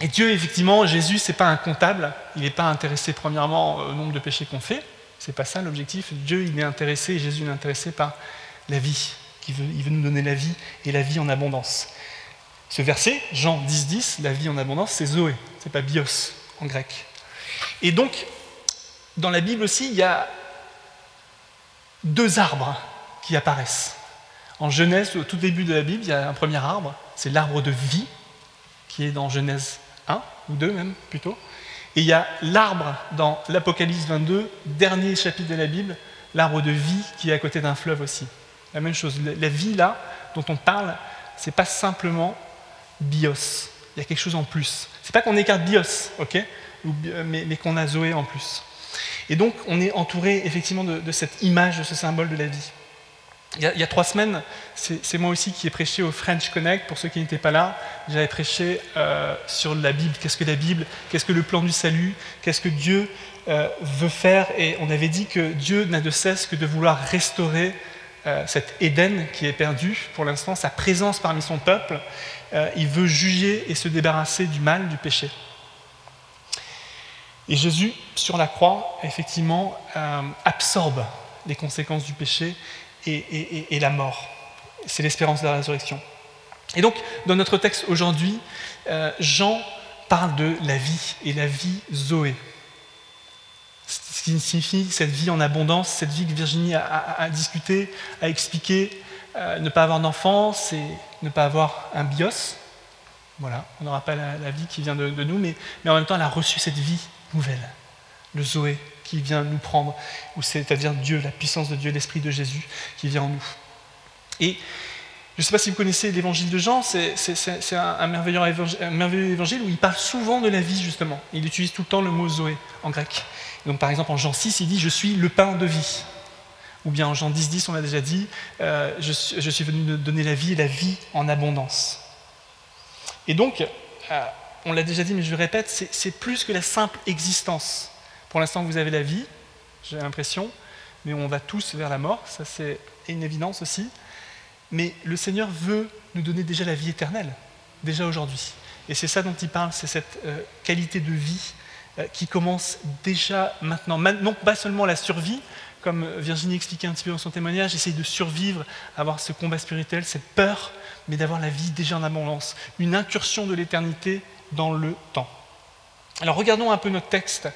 Et 0.00 0.08
Dieu, 0.08 0.32
effectivement, 0.32 0.84
Jésus, 0.84 1.18
c'est 1.18 1.32
pas 1.32 1.46
un 1.46 1.56
comptable. 1.56 2.12
Il 2.34 2.42
n'est 2.42 2.50
pas 2.50 2.64
intéressé 2.64 3.12
premièrement 3.12 3.76
au 3.76 3.92
nombre 3.92 4.12
de 4.12 4.18
péchés 4.18 4.46
qu'on 4.46 4.58
fait. 4.58 4.82
C'est 5.24 5.32
pas 5.32 5.44
ça 5.44 5.62
l'objectif. 5.62 6.12
Dieu, 6.12 6.42
il 6.42 6.58
est 6.58 6.64
intéressé, 6.64 7.16
Jésus 7.20 7.44
est 7.44 7.48
intéressé 7.48 7.92
par 7.92 8.14
la 8.68 8.80
vie. 8.80 9.12
il 9.48 9.54
veut 9.54 9.90
nous 9.90 10.02
donner 10.02 10.20
la 10.20 10.34
vie 10.34 10.52
et 10.84 10.90
la 10.90 11.02
vie 11.02 11.20
en 11.20 11.28
abondance. 11.28 11.86
Ce 12.68 12.82
verset, 12.82 13.22
Jean 13.32 13.58
10, 13.58 13.86
10, 13.86 14.18
la 14.24 14.32
vie 14.32 14.48
en 14.48 14.58
abondance, 14.58 14.90
c'est 14.90 15.06
Zoé, 15.06 15.36
c'est 15.60 15.70
pas 15.70 15.80
bios 15.80 16.32
en 16.60 16.66
grec. 16.66 17.06
Et 17.82 17.92
donc, 17.92 18.26
dans 19.16 19.30
la 19.30 19.40
Bible 19.40 19.62
aussi, 19.62 19.90
il 19.90 19.94
y 19.94 20.02
a 20.02 20.28
deux 22.02 22.40
arbres 22.40 22.76
qui 23.22 23.36
apparaissent. 23.36 23.94
En 24.58 24.70
Genèse, 24.70 25.14
au 25.14 25.22
tout 25.22 25.36
début 25.36 25.62
de 25.62 25.72
la 25.72 25.82
Bible, 25.82 26.02
il 26.02 26.08
y 26.08 26.12
a 26.12 26.28
un 26.28 26.34
premier 26.34 26.56
arbre, 26.56 26.96
c'est 27.14 27.30
l'arbre 27.30 27.62
de 27.62 27.70
vie, 27.70 28.06
qui 28.88 29.04
est 29.04 29.12
dans 29.12 29.28
Genèse 29.28 29.78
1, 30.08 30.20
ou 30.48 30.54
2 30.54 30.72
même 30.72 30.94
plutôt. 31.10 31.38
Et 31.96 32.00
il 32.00 32.06
y 32.06 32.12
a 32.12 32.26
l'arbre 32.42 32.94
dans 33.12 33.38
l'Apocalypse 33.48 34.06
22, 34.06 34.50
dernier 34.64 35.14
chapitre 35.14 35.48
de 35.48 35.54
la 35.54 35.66
Bible, 35.66 35.96
l'arbre 36.34 36.62
de 36.62 36.70
vie 36.70 37.04
qui 37.18 37.30
est 37.30 37.32
à 37.34 37.38
côté 37.38 37.60
d'un 37.60 37.74
fleuve 37.74 38.00
aussi. 38.00 38.26
La 38.72 38.80
même 38.80 38.94
chose. 38.94 39.20
La 39.38 39.48
vie 39.48 39.74
là, 39.74 39.98
dont 40.34 40.44
on 40.48 40.56
parle, 40.56 40.96
c'est 41.36 41.54
pas 41.54 41.66
simplement 41.66 42.36
bios. 43.00 43.68
Il 43.96 44.00
y 44.00 44.02
a 44.02 44.04
quelque 44.04 44.18
chose 44.18 44.34
en 44.34 44.44
plus. 44.44 44.88
C'est 45.02 45.12
pas 45.12 45.20
qu'on 45.20 45.36
écarte 45.36 45.62
bios, 45.62 46.10
ok, 46.18 46.38
mais, 47.26 47.56
qu'on 47.56 47.76
a 47.76 47.86
Zoé 47.86 48.14
en 48.14 48.24
plus. 48.24 48.62
Et 49.28 49.36
donc, 49.36 49.54
on 49.68 49.80
est 49.80 49.92
entouré 49.92 50.42
effectivement 50.44 50.84
de 50.84 51.12
cette 51.12 51.42
image, 51.42 51.78
de 51.78 51.84
ce 51.84 51.94
symbole 51.94 52.30
de 52.30 52.36
la 52.36 52.46
vie. 52.46 52.70
Il 53.58 53.64
y, 53.64 53.82
a, 53.82 53.86
trois 53.86 54.04
semaines, 54.04 54.40
c'est 54.74 55.18
moi 55.18 55.28
aussi 55.28 55.52
qui 55.52 55.66
ai 55.66 55.70
prêché 55.70 56.02
au 56.02 56.10
French 56.10 56.48
Connect. 56.48 56.86
Pour 56.86 56.96
ceux 56.96 57.10
qui 57.10 57.20
n'étaient 57.20 57.36
pas 57.36 57.50
là, 57.50 57.78
j'avais 58.08 58.26
prêché 58.26 58.80
euh, 58.96 59.36
sur 59.46 59.74
la 59.74 59.92
Bible. 59.92 60.14
Qu'est-ce 60.18 60.38
que 60.38 60.44
la 60.44 60.54
Bible? 60.54 60.86
Qu'est-ce 61.10 61.26
que 61.26 61.32
le 61.32 61.42
plan 61.42 61.60
du 61.60 61.70
salut? 61.70 62.14
Qu'est-ce 62.40 62.62
que 62.62 62.70
Dieu 62.70 63.10
euh, 63.48 63.68
veut 63.82 64.08
faire? 64.08 64.46
Et 64.56 64.78
on 64.80 64.88
avait 64.88 65.08
dit 65.08 65.26
que 65.26 65.52
Dieu 65.52 65.84
n'a 65.84 66.00
de 66.00 66.08
cesse 66.08 66.46
que 66.46 66.56
de 66.56 66.64
vouloir 66.64 66.98
restaurer 67.08 67.74
euh, 68.26 68.42
cet 68.46 68.74
Éden 68.80 69.26
qui 69.34 69.44
est 69.44 69.52
perdu 69.52 69.98
pour 70.14 70.24
l'instant, 70.24 70.54
sa 70.54 70.70
présence 70.70 71.20
parmi 71.20 71.42
son 71.42 71.58
peuple. 71.58 72.00
il 72.76 72.88
veut 72.88 73.06
juger 73.06 73.70
et 73.70 73.74
se 73.74 73.88
débarrasser 73.88 74.46
du 74.46 74.60
mal, 74.60 74.88
du 74.88 74.96
péché. 74.96 75.30
Et 77.50 77.56
Jésus, 77.56 77.92
sur 78.14 78.38
la 78.38 78.46
croix, 78.46 78.98
effectivement, 79.02 79.78
absorbe 80.46 81.04
les 81.46 81.54
conséquences 81.54 82.04
du 82.04 82.12
péché 82.12 82.54
et, 83.06 83.78
la 83.80 83.90
mort. 83.90 84.28
C'est 84.86 85.02
l'espérance 85.02 85.42
de 85.42 85.46
la 85.46 85.54
résurrection. 85.54 86.00
Et 86.74 86.82
donc, 86.82 86.94
dans 87.26 87.36
notre 87.36 87.58
texte 87.58 87.84
aujourd'hui, 87.88 88.38
euh, 88.88 89.10
Jean 89.20 89.60
parle 90.08 90.34
de 90.36 90.56
la 90.64 90.76
vie 90.76 91.14
et 91.24 91.32
la 91.32 91.46
vie 91.46 91.80
Zoé. 91.92 92.34
Ce 93.86 94.22
qui 94.22 94.38
signifie 94.40 94.90
cette 94.90 95.10
vie 95.10 95.30
en 95.30 95.40
abondance, 95.40 95.88
cette 95.88 96.10
vie 96.10 96.26
que 96.26 96.32
Virginie 96.32 96.74
a, 96.74 97.28
discuté, 97.30 97.92
a 98.20 98.28
expliqué. 98.28 98.90
Euh, 99.36 99.58
ne 99.58 99.70
pas 99.70 99.82
avoir 99.82 99.98
d'enfant, 100.00 100.52
c'est 100.52 100.86
ne 101.22 101.30
pas 101.30 101.44
avoir 101.44 101.88
un 101.94 102.04
bios. 102.04 102.56
Voilà, 103.38 103.64
on 103.80 103.84
n'aura 103.84 104.02
pas 104.02 104.14
la, 104.14 104.50
vie 104.50 104.66
qui 104.66 104.82
vient 104.82 104.94
de, 104.94 105.08
nous, 105.24 105.38
mais, 105.38 105.54
mais, 105.84 105.90
en 105.90 105.94
même 105.94 106.04
temps, 106.04 106.14
elle 106.14 106.22
a 106.22 106.28
reçu 106.28 106.60
cette 106.60 106.78
vie 106.78 107.00
nouvelle, 107.34 107.58
le 108.34 108.42
Zoé 108.42 108.78
qui 109.04 109.20
vient 109.20 109.42
nous 109.42 109.58
prendre, 109.58 109.94
c'est-à-dire 110.40 110.94
Dieu, 110.94 111.20
la 111.22 111.30
puissance 111.30 111.68
de 111.68 111.76
Dieu, 111.76 111.90
l'Esprit 111.90 112.20
de 112.20 112.30
Jésus 112.30 112.66
qui 112.96 113.08
vient 113.08 113.22
en 113.22 113.28
nous. 113.28 113.44
Et 114.40 114.56
je 115.36 115.40
ne 115.40 115.44
sais 115.44 115.52
pas 115.52 115.58
si 115.58 115.70
vous 115.70 115.76
connaissez 115.76 116.12
l'évangile 116.12 116.50
de 116.50 116.58
Jean, 116.58 116.82
c'est 116.82 117.14
un, 117.72 118.06
merveilleux 118.06 119.32
évangile, 119.32 119.62
où 119.62 119.68
il 119.68 119.78
parle 119.78 119.96
souvent 119.96 120.40
de 120.40 120.48
la 120.48 120.60
vie, 120.60 120.82
justement. 120.82 121.20
Il 121.32 121.46
utilise 121.46 121.72
tout 121.72 121.82
le 121.82 121.86
temps 121.86 122.02
le 122.02 122.10
mot 122.10 122.28
Zoé 122.28 122.56
en 122.82 122.90
grec. 122.90 123.24
Donc, 123.64 123.78
par 123.78 123.88
exemple, 123.88 124.12
en 124.12 124.16
Jean 124.18 124.32
6, 124.32 124.60
il 124.60 124.68
dit 124.68 124.78
Je 124.78 124.90
suis 124.90 125.14
le 125.14 125.28
pain 125.28 125.52
de 125.52 125.64
vie. 125.64 126.02
Ou 126.84 126.90
bien 126.90 127.06
en 127.06 127.14
Jean 127.14 127.30
10, 127.30 127.48
10, 127.48 127.68
on 127.68 127.72
l'a 127.72 127.80
déjà 127.80 128.00
dit 128.00 128.26
euh, 128.60 128.92
je, 128.98 129.12
suis 129.12 129.64
venu 129.64 129.96
donner 129.96 130.24
la 130.24 130.34
vie 130.34 130.52
et 130.52 130.56
la 130.56 130.66
vie 130.66 130.96
en 131.14 131.28
abondance. 131.28 132.00
Et 133.28 133.34
donc, 133.34 133.64
euh, 134.10 134.24
on 134.66 134.72
l'a 134.72 134.82
déjà 134.82 135.04
dit, 135.04 135.14
mais 135.14 135.22
je 135.22 135.30
le 135.30 135.36
répète, 135.36 135.88
c'est 135.92 136.10
plus 136.10 136.42
que 136.42 136.52
la 136.52 136.60
simple 136.60 136.98
existence. 137.06 137.91
Pour 138.32 138.40
l'instant, 138.40 138.62
vous 138.62 138.78
avez 138.78 138.90
la 138.90 139.02
vie, 139.02 139.26
j'ai 139.84 139.98
l'impression, 139.98 140.50
mais 141.04 141.12
on 141.12 141.26
va 141.26 141.38
tous 141.38 141.74
vers 141.74 141.90
la 141.90 141.98
mort, 141.98 142.22
ça 142.26 142.46
c'est 142.46 142.78
une 143.06 143.22
évidence 143.22 143.60
aussi. 143.60 143.90
Mais 144.70 144.94
le 145.04 145.16
Seigneur 145.18 145.50
veut 145.50 145.86
nous 146.14 146.22
donner 146.22 146.42
déjà 146.42 146.64
la 146.64 146.74
vie 146.74 146.88
éternelle, 146.88 147.30
déjà 147.84 148.06
aujourd'hui. 148.06 148.54
Et 148.88 148.94
c'est 148.94 149.06
ça 149.06 149.20
dont 149.20 149.34
il 149.42 149.50
parle, 149.50 149.70
c'est 149.74 149.86
cette 149.86 150.18
euh, 150.24 150.40
qualité 150.64 150.98
de 150.98 151.12
vie 151.12 151.52
euh, 151.98 152.06
qui 152.10 152.26
commence 152.26 152.78
déjà 153.04 153.54
maintenant. 153.60 153.98
Non 153.98 154.32
pas 154.32 154.54
seulement 154.54 154.86
la 154.86 154.96
survie, 154.96 155.42
comme 155.82 156.08
Virginie 156.16 156.54
expliquait 156.54 156.86
un 156.86 156.94
petit 156.94 157.04
peu 157.04 157.10
dans 157.10 157.18
son 157.18 157.30
témoignage, 157.30 157.74
essayer 157.74 157.94
de 157.94 158.02
survivre, 158.02 158.64
avoir 158.96 159.20
ce 159.20 159.34
combat 159.34 159.58
spirituel, 159.58 160.06
cette 160.06 160.26
peur, 160.34 160.72
mais 161.06 161.18
d'avoir 161.18 161.38
la 161.38 161.50
vie 161.50 161.70
déjà 161.72 161.98
en 161.98 162.02
abondance, 162.02 162.56
une 162.78 162.94
incursion 162.94 163.44
de 163.46 163.52
l'éternité 163.52 164.22
dans 164.52 164.72
le 164.72 164.94
temps. 165.12 165.28
Alors 166.22 166.36
regardons 166.36 166.70
un 166.70 166.78
peu 166.78 166.88
notre 166.88 167.08
texte, 167.08 167.48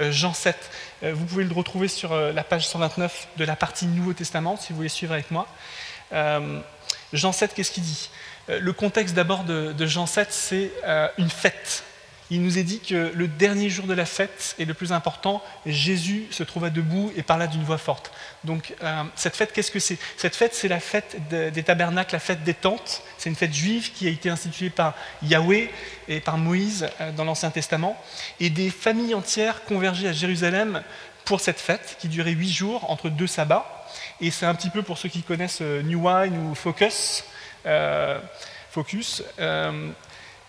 euh, 0.00 0.10
Jean 0.10 0.34
7. 0.34 0.56
Vous 1.02 1.26
pouvez 1.26 1.44
le 1.44 1.52
retrouver 1.52 1.88
sur 1.88 2.16
la 2.16 2.42
page 2.42 2.66
129 2.66 3.28
de 3.36 3.44
la 3.44 3.54
partie 3.54 3.84
Nouveau 3.84 4.14
Testament, 4.14 4.56
si 4.56 4.72
vous 4.72 4.76
voulez 4.76 4.88
suivre 4.88 5.12
avec 5.12 5.30
moi. 5.30 5.46
Euh, 6.14 6.60
Jean 7.12 7.32
7, 7.32 7.54
qu'est-ce 7.54 7.70
qu'il 7.70 7.82
dit? 7.82 8.10
Euh, 8.48 8.58
Le 8.60 8.72
contexte 8.72 9.14
d'abord 9.14 9.44
de, 9.44 9.86
Jean 9.86 10.06
7, 10.06 10.32
c'est 10.32 10.72
euh, 10.84 11.08
une 11.18 11.30
fête. 11.30 11.84
Il 12.30 12.42
nous 12.42 12.58
est 12.58 12.62
dit 12.62 12.80
que 12.80 13.12
le 13.14 13.28
dernier 13.28 13.68
jour 13.68 13.86
de 13.86 13.94
la 13.94 14.06
fête 14.06 14.54
est 14.58 14.64
le 14.64 14.74
plus 14.74 14.92
important. 14.92 15.42
Jésus 15.66 16.26
se 16.30 16.42
trouva 16.42 16.70
debout 16.70 17.12
et 17.16 17.22
parla 17.22 17.46
d'une 17.46 17.62
voix 17.62 17.78
forte. 17.78 18.12
Donc 18.44 18.74
cette 19.14 19.36
fête, 19.36 19.52
qu'est-ce 19.52 19.70
que 19.70 19.78
c'est? 19.78 19.98
Cette 20.16 20.34
fête, 20.34 20.54
c'est 20.54 20.68
la 20.68 20.80
fête 20.80 21.16
des 21.28 21.62
tabernacles, 21.62 22.14
la 22.14 22.20
fête 22.20 22.42
des 22.42 22.54
tentes. 22.54 23.02
C'est 23.18 23.28
une 23.28 23.36
fête 23.36 23.52
juive 23.52 23.92
qui 23.92 24.06
a 24.06 24.10
été 24.10 24.30
instituée 24.30 24.70
par 24.70 24.94
Yahweh 25.22 25.70
et 26.08 26.20
par 26.20 26.38
Moïse 26.38 26.88
dans 27.16 27.24
l'Ancien 27.24 27.50
Testament. 27.50 28.02
Et 28.40 28.48
des 28.48 28.70
familles 28.70 29.14
entières 29.14 29.64
convergeaient 29.64 30.08
à 30.08 30.12
Jérusalem 30.12 30.82
pour 31.24 31.40
cette 31.40 31.60
fête 31.60 31.96
qui 31.98 32.08
durait 32.08 32.32
huit 32.32 32.52
jours 32.52 32.90
entre 32.90 33.08
deux 33.08 33.26
sabbats. 33.26 33.86
Et 34.20 34.30
c'est 34.30 34.46
un 34.46 34.54
petit 34.54 34.70
peu 34.70 34.82
pour 34.82 34.98
ceux 34.98 35.08
qui 35.08 35.22
connaissent 35.22 35.62
euh, 35.62 35.82
New 35.82 36.08
Wine 36.08 36.36
ou 36.36 36.54
Focus. 36.54 37.24
Euh, 37.66 38.20
euh, 39.38 39.90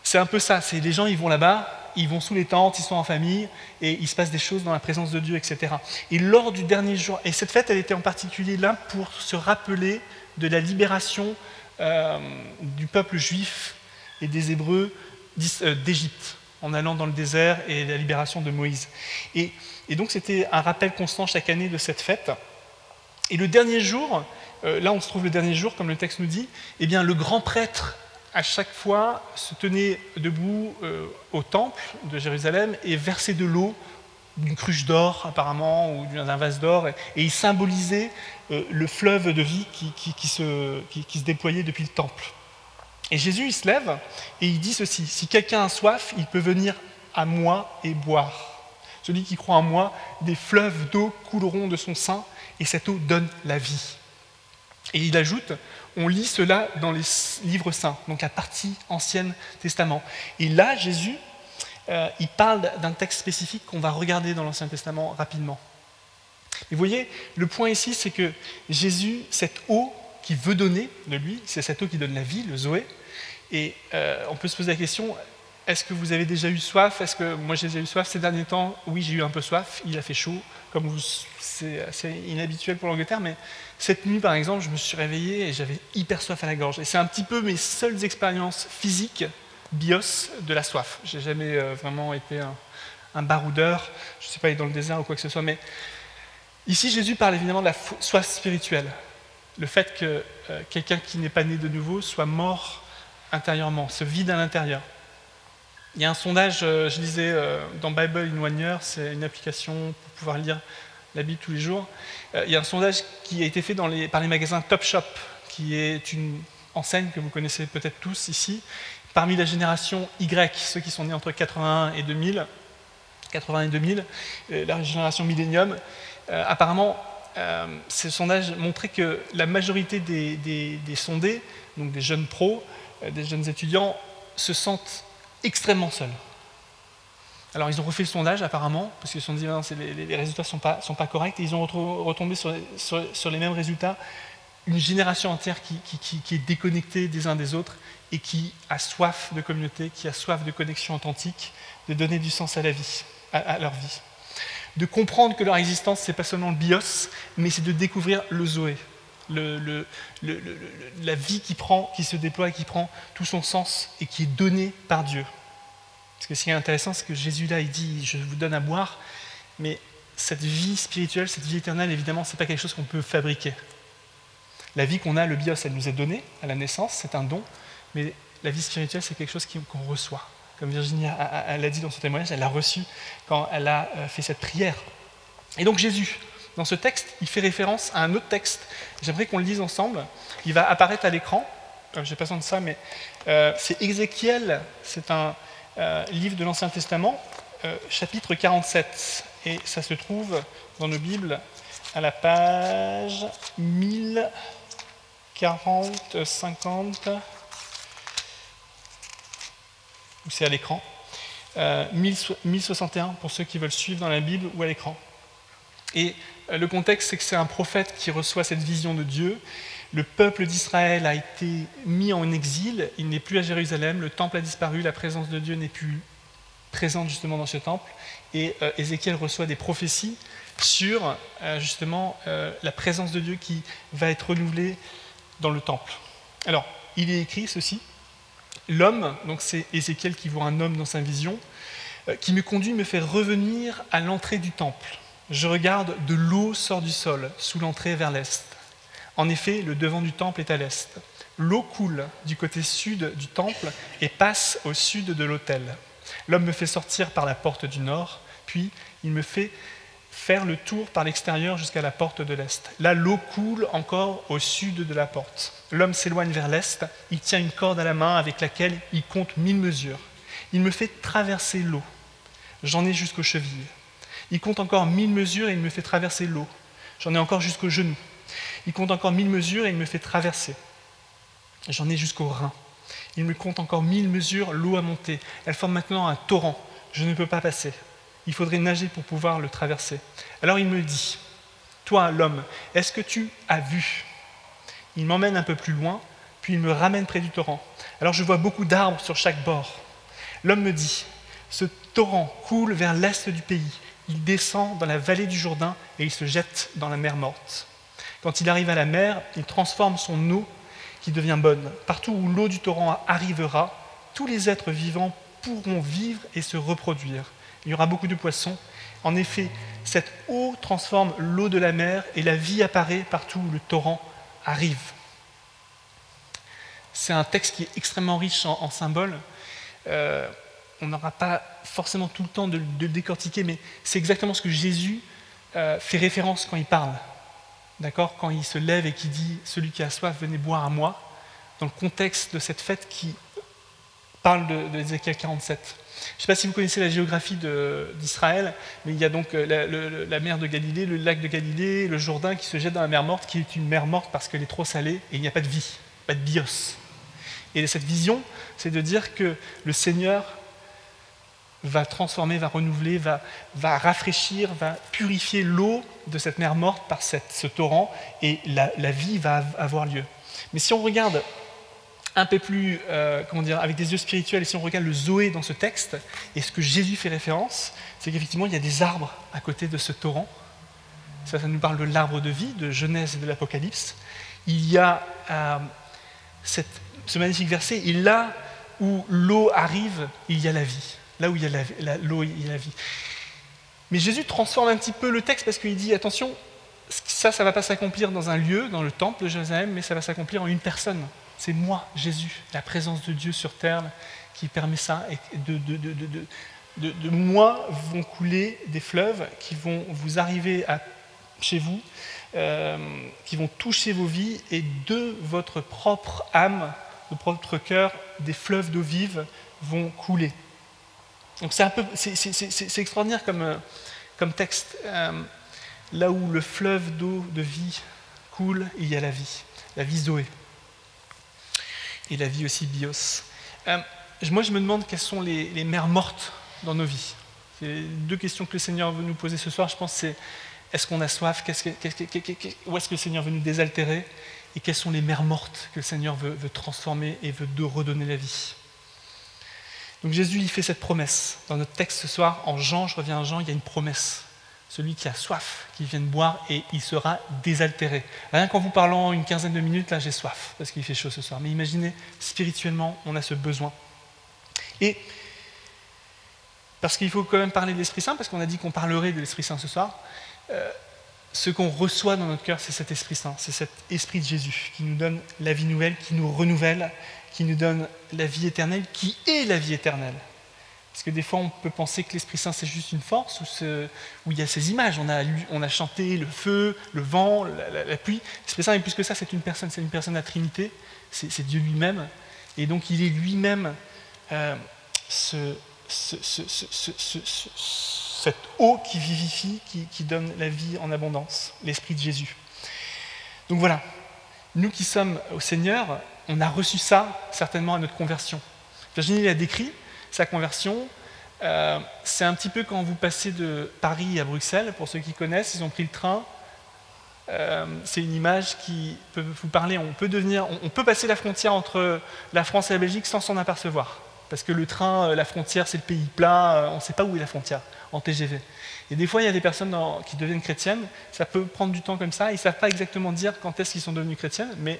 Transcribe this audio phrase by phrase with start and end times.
[0.05, 0.61] c'est un peu ça.
[0.61, 3.49] C'est les gens, ils vont là-bas, ils vont sous les tentes, ils sont en famille,
[3.81, 5.73] et il se passe des choses dans la présence de Dieu, etc.
[6.11, 9.35] Et lors du dernier jour, et cette fête, elle était en particulier là pour se
[9.35, 9.99] rappeler
[10.37, 11.35] de la libération
[12.61, 13.75] du peuple juif
[14.21, 14.93] et des Hébreux
[15.35, 18.87] d'Égypte, en allant dans le désert et la libération de Moïse.
[19.33, 19.51] Et,
[19.89, 22.31] et donc c'était un rappel constant chaque année de cette fête.
[23.31, 24.23] Et le dernier jour,
[24.63, 26.47] euh, là on se trouve le dernier jour, comme le texte nous dit,
[26.79, 27.97] eh bien le grand prêtre,
[28.35, 33.73] à chaque fois, se tenait debout euh, au temple de Jérusalem et versait de l'eau
[34.35, 38.11] d'une cruche d'or apparemment, ou d'un vase d'or, et, il symbolisait
[38.51, 42.25] euh, le fleuve de vie qui, se, qui, se, déployait depuis le temple.
[43.09, 43.97] Et Jésus, il se lève
[44.41, 46.75] et il dit ceci, si quelqu'un a soif, il peut venir
[47.13, 48.33] à moi et boire.
[49.01, 52.25] Celui qui croit en moi, des fleuves d'eau couleront de son sein
[52.59, 53.95] et cette eau donne la vie.
[54.93, 55.53] Et il ajoute,
[55.97, 57.01] on lit cela dans les
[57.43, 60.03] livres saints, donc la partie ancienne Testament.
[60.39, 61.15] Et là, Jésus,
[61.89, 65.59] euh, il parle d'un texte spécifique qu'on va regarder dans l'Ancien Testament rapidement.
[66.71, 68.31] Et vous voyez, le point ici, c'est que
[68.69, 72.43] Jésus, cette eau qui veut donner de lui, c'est cette eau qui donne la vie,
[72.43, 72.85] le Zoé.
[73.51, 75.15] Et euh, on peut se poser la question,
[75.67, 77.01] est-ce que vous avez déjà eu soif?
[77.01, 78.07] Est-ce que moi j'ai déjà eu soif?
[78.07, 79.81] Ces derniers temps Oui, j'ai eu un peu soif.
[79.85, 80.41] Il a fait chaud,
[80.75, 80.91] comme
[81.39, 83.37] c'est assez inhabituel pour l'Angleterre, mais
[83.77, 86.79] cette nuit, par exemple, je me suis réveillé et j'avais hyper soif à la gorge.
[86.79, 89.23] Et c'est un petit peu mes seules expériences physiques
[89.71, 90.99] bios de la soif.
[91.05, 92.41] J'ai jamais euh, vraiment été
[93.13, 93.89] un, baroudeur.
[94.19, 95.57] Je ne sais pas dans le désert ou quoi que ce soit, mais
[96.67, 98.91] ici Jésus parle évidemment de la soif spirituelle,
[99.57, 102.83] le fait que euh, quelqu'un qui n'est pas né de nouveau soit mort
[103.31, 104.81] intérieurement, se vide à l'intérieur.
[105.97, 109.13] Il y a un sondage, euh, je lisais euh, dans Bible in One Year, c'est
[109.13, 110.59] une application pour pouvoir lire
[111.15, 111.87] la Bible tous les jours.
[112.33, 115.05] Euh, il y a un sondage qui a été fait par les magasins Top Shop,
[115.47, 116.41] qui est une
[116.73, 118.61] enseigne que vous connaissez peut-être tous ici.
[119.13, 122.45] Parmi la génération Y, ceux qui sont nés entre 81 et 2000,
[123.31, 124.05] 80 et 2000,
[124.49, 125.77] la génération Millennium,
[126.27, 126.97] apparemment,
[127.87, 131.41] ce sondage montrait que la majorité des sondés,
[131.77, 132.61] donc des jeunes pros,
[133.09, 133.95] des jeunes étudiants,
[134.35, 135.05] se sentent
[135.45, 136.09] extrêmement seuls.
[137.55, 140.43] Alors ils ont refait le sondage apparemment, parce qu'ils se sont dit que les, résultats
[140.43, 143.97] ne sont pas, sont pas, corrects, et ils ont retombé sur, sur, les mêmes résultats.
[144.67, 147.77] Une génération entière qui, qui, est déconnectée des uns des autres
[148.11, 151.53] et qui a soif de communauté, qui a soif de connexion authentique,
[151.87, 154.01] de donner du sens à, la vie, à, leur vie.
[154.75, 158.21] De comprendre que leur existence, ce n'est pas seulement le bios, mais c'est de découvrir
[158.29, 158.75] le Zoé,
[159.29, 164.35] la vie qui, prend, qui se déploie, qui prend tout son sens et qui est
[164.35, 165.25] donnée par Dieu.
[166.17, 168.53] Parce que ce qui est intéressant, c'est que Jésus là, il dit, je vous donne
[168.53, 168.99] à boire,
[169.59, 169.79] mais
[170.15, 173.53] cette vie spirituelle, cette vie éternelle, évidemment, ce n'est pas quelque chose qu'on peut fabriquer.
[174.75, 177.23] La vie qu'on a, le bios, elle nous est donnée à la naissance, c'est un
[177.23, 177.41] don,
[177.93, 178.13] mais
[178.43, 180.27] la vie spirituelle, c'est quelque chose qu'on reçoit.
[180.59, 182.81] comme Virginie l'a dit dans son témoignage, elle l'a reçu
[183.27, 184.75] quand elle a euh, fait cette prière.
[185.57, 186.19] Et donc Jésus,
[186.57, 188.61] dans ce texte, il fait référence à un autre texte.
[189.01, 190.05] J'aimerais qu'on le lise ensemble.
[190.45, 191.45] Il va apparaître à l'écran.
[191.97, 192.77] Euh, je n'ai pas besoin de ça, mais
[193.27, 194.61] euh, c'est Ézéchiel.
[194.83, 195.35] C'est un
[196.11, 197.21] livre de l'Ancien Testament,
[197.89, 199.25] chapitre 47.
[199.45, 200.41] Et ça se trouve
[200.79, 201.37] dans nos Bibles
[201.93, 203.25] à la page
[203.57, 207.09] 1040, 50
[210.25, 210.81] ou c'est à l'écran.
[211.93, 214.97] 1061 euh, pour ceux qui veulent suivre dans la Bible ou à l'écran.
[215.93, 216.11] Et euh,
[216.49, 219.39] le contexte, c'est que c'est un prophète qui reçoit cette vision de Dieu.
[219.93, 224.37] Le peuple d'Israël a été mis en exil, il n'est plus à Jérusalem, le temple
[224.37, 226.01] a disparu, la présence de Dieu n'est plus
[226.71, 227.89] présente justement dans ce temple.
[228.33, 230.17] Et euh, Ézéchiel reçoit des prophéties
[230.57, 231.17] sur
[231.59, 233.61] justement la présence de Dieu qui
[233.91, 234.77] va être renouvelée
[235.41, 235.91] dans le temple.
[236.45, 237.81] Alors, il est écrit ceci
[238.67, 241.37] L'homme, donc c'est Ézéchiel qui voit un homme dans sa vision,
[242.09, 244.97] euh, qui me conduit me fait revenir à l'entrée du temple.
[245.31, 248.45] Je regarde, de l'eau sort du sol, sous l'entrée vers l'est.
[249.17, 250.89] En effet, le devant du temple est à l'est.
[251.39, 255.75] L'eau coule du côté sud du temple et passe au sud de l'autel.
[256.27, 258.69] L'homme me fait sortir par la porte du nord, puis
[259.03, 259.51] il me fait
[260.11, 262.69] faire le tour par l'extérieur jusqu'à la porte de l'Est.
[262.79, 265.53] Là, l'eau coule encore au sud de la porte.
[265.71, 269.35] L'homme s'éloigne vers l'Est, il tient une corde à la main avec laquelle il compte
[269.37, 269.99] mille mesures.
[270.53, 271.83] Il me fait traverser l'eau.
[272.63, 273.65] J'en ai jusqu'aux chevilles.
[274.31, 276.47] Il compte encore mille mesures et il me fait traverser l'eau.
[276.99, 277.95] J'en ai encore jusqu'aux genoux.
[278.67, 280.55] Il compte encore mille mesures et il me fait traverser.
[281.69, 282.53] J'en ai jusqu'aux reins.
[283.17, 285.19] Il me compte encore mille mesures, l'eau a monté.
[285.45, 286.59] Elle forme maintenant un torrent.
[286.93, 287.73] Je ne peux pas passer
[288.27, 289.99] il faudrait nager pour pouvoir le traverser.
[290.41, 291.17] Alors il me dit,
[291.85, 294.05] toi l'homme, est-ce que tu as vu?
[294.97, 296.01] Il m'emmène un peu plus loin,
[296.41, 297.63] puis il me ramène près du torrent.
[298.01, 299.71] Alors je vois beaucoup d'arbres sur chaque bord.
[300.43, 301.05] L'homme me dit,
[301.49, 303.79] ce torrent coule vers l'est du pays.
[304.09, 307.67] Il descend dans la vallée du Jourdain et il se jette dans la mer morte.
[308.21, 310.45] Quand il arrive à la mer, il transforme son eau
[311.01, 311.71] qui devient bonne.
[311.85, 313.77] Partout où l'eau du torrent arrivera,
[314.13, 317.25] tous les êtres vivants pourront vivre et se reproduire
[317.65, 318.57] il y aura beaucoup de poissons.
[319.03, 319.49] En effet,
[319.83, 324.01] cette eau transforme l'eau de la mer et la vie apparaît partout où le torrent
[324.45, 324.91] arrive.
[326.93, 329.17] C'est un texte qui est extrêmement riche en, symboles.
[329.87, 330.29] Euh,
[330.81, 334.49] on n'aura pas forcément tout le temps de, le décortiquer, mais c'est exactement ce que
[334.49, 334.99] Jésus
[335.55, 336.93] euh, fait référence quand il parle.
[337.79, 338.15] D'accord?
[338.19, 341.01] Quand il se lève et qui dit Celui qui a soif, venez boire à moi,
[341.59, 343.15] dans le contexte de cette fête qui
[344.23, 345.75] parle de, de 47.
[345.95, 347.37] Je ne sais pas si vous connaissez la géographie
[347.99, 348.53] d'Israël,
[348.85, 351.97] mais il y a donc euh, la, mer de Galilée, le lac de Galilée, le
[351.97, 354.41] Jourdain qui se jette dans la mer morte, qui est une mer morte parce qu'elle
[354.41, 356.75] est trop salée et il n'y a pas de vie, pas de bios.
[357.53, 358.21] Et cette vision,
[358.57, 360.25] c'est de dire que le Seigneur
[361.65, 367.47] va transformer, va renouveler, va, rafraîchir, va purifier l'eau de cette mer morte par ce
[367.47, 370.03] torrent et la, la vie va avoir lieu.
[370.53, 371.21] Mais si on regarde
[372.15, 374.93] un peu plus, euh, comment dire, avec des yeux spirituels, et si on regarde le
[374.93, 375.97] Zoé dans ce texte,
[376.35, 379.67] et ce que Jésus fait référence, c'est qu'effectivement, il y a des arbres à côté
[379.67, 380.27] de ce torrent.
[381.25, 383.95] Ça, ça nous parle de l'arbre de vie, de Genèse et de l'Apocalypse.
[384.47, 385.57] Il y a euh,
[386.43, 388.31] ce magnifique verset, et là
[388.79, 390.97] où l'eau arrive, il y a la vie.
[391.19, 392.71] Là où il y a l'eau, a la vie.
[393.91, 396.31] Mais Jésus transforme un petit peu le texte parce qu'il dit, attention,
[396.89, 399.81] ça, ça ne va pas s'accomplir dans un lieu, dans le temple de Jérusalem, mais
[399.81, 401.01] ça va s'accomplir en une personne.
[401.37, 403.83] C'est moi, Jésus, la présence de Dieu sur terre
[404.33, 405.05] qui permet ça.
[405.11, 405.57] Et de,
[406.77, 410.81] de, moi vont couler des fleuves qui vont vous arriver à,
[411.39, 411.79] chez vous,
[412.35, 412.77] euh,
[413.25, 416.73] qui vont toucher vos vies, et de votre propre âme,
[417.11, 419.25] de votre cœur, des fleuves d'eau vive
[419.61, 420.31] vont couler.
[421.41, 424.77] Donc c'est un peu, c'est extraordinaire comme, euh, texte.
[424.85, 425.21] Euh,
[425.93, 427.81] là où le fleuve d'eau de vie
[428.31, 429.43] coule, il y a la vie,
[429.75, 430.25] la vie Zoé
[432.09, 433.23] et la vie aussi bios.
[433.67, 433.77] Euh,
[434.31, 436.31] moi, je me demande quelles sont les, mers mortes
[436.63, 437.15] dans nos vies.
[437.61, 439.67] Deux questions que le Seigneur veut nous poser ce soir.
[439.67, 440.15] Je pense c'est
[440.73, 441.43] est-ce qu'on a soif?
[441.47, 444.05] Où est-ce que le Seigneur veut nous désaltérer?
[444.55, 448.15] Et quelles sont les mers mortes que le Seigneur veut, transformer et veut redonner la
[448.15, 448.55] vie?
[450.05, 451.39] Donc Jésus, il fait cette promesse.
[451.49, 453.59] Dans notre texte ce soir, en Jean, je reviens à Jean, il y a une
[453.59, 454.21] promesse
[454.69, 458.03] celui qui a soif, qui vienne boire et il sera désaltéré.
[458.31, 461.09] Rien qu'en vous parlant une quinzaine de minutes, là j'ai soif parce qu'il fait chaud
[461.09, 461.39] ce soir.
[461.39, 463.73] Mais imaginez, spirituellement, on a ce besoin.
[464.79, 464.95] Et
[466.81, 469.11] parce qu'il faut quand même parler de l'Esprit Saint, parce qu'on a dit qu'on parlerait
[469.11, 469.97] de l'Esprit Saint ce soir,
[470.51, 470.69] euh,
[471.33, 474.71] ce qu'on reçoit dans notre cœur, c'est cet Esprit Saint, c'est cet Esprit de Jésus
[474.77, 476.91] qui nous donne la vie nouvelle, qui nous renouvelle,
[477.35, 480.13] qui nous donne la vie éternelle, qui est la vie éternelle.
[480.93, 484.31] Parce que des fois, on peut penser que l'Esprit Saint, c'est juste une force, où,
[484.31, 484.97] il y a ces images.
[484.97, 488.21] On a, on a chanté le feu, le vent, la, pluie.
[488.45, 490.71] L'Esprit Saint est plus que ça, c'est une personne, c'est une personne la Trinité,
[491.11, 492.07] c'est Dieu lui-même.
[492.57, 493.75] Et donc, il est lui-même
[494.31, 494.55] euh,
[495.09, 495.57] ce,
[498.25, 499.59] cette eau qui vivifie,
[499.91, 502.37] qui, donne la vie en abondance, l'Esprit de Jésus.
[503.49, 503.83] Donc voilà,
[504.55, 508.39] nous qui sommes au Seigneur, on a reçu ça certainement à notre conversion.
[508.95, 509.71] Virginie a décrit
[510.11, 510.87] sa conversion.
[511.43, 515.13] Euh, c'est un petit peu quand vous passez de Paris à Bruxelles, pour ceux qui
[515.13, 516.23] connaissent, ils ont pris le train.
[517.27, 519.77] Euh, c'est une image qui peut vous parler.
[519.77, 521.99] On peut, devenir, on peut passer la frontière entre
[522.33, 524.01] la France et la Belgique sans s'en apercevoir.
[524.29, 527.03] Parce que le train, euh, la frontière, c'est le pays plat, on ne sait pas
[527.03, 527.61] où est la frontière
[527.91, 528.39] en TGV.
[528.91, 531.81] Et des fois, il y a des personnes qui deviennent chrétiennes, ça peut prendre du
[531.81, 534.53] temps comme ça, ils ne savent pas exactement dire quand est-ce qu'ils sont devenus chrétiennes,
[534.59, 534.79] mais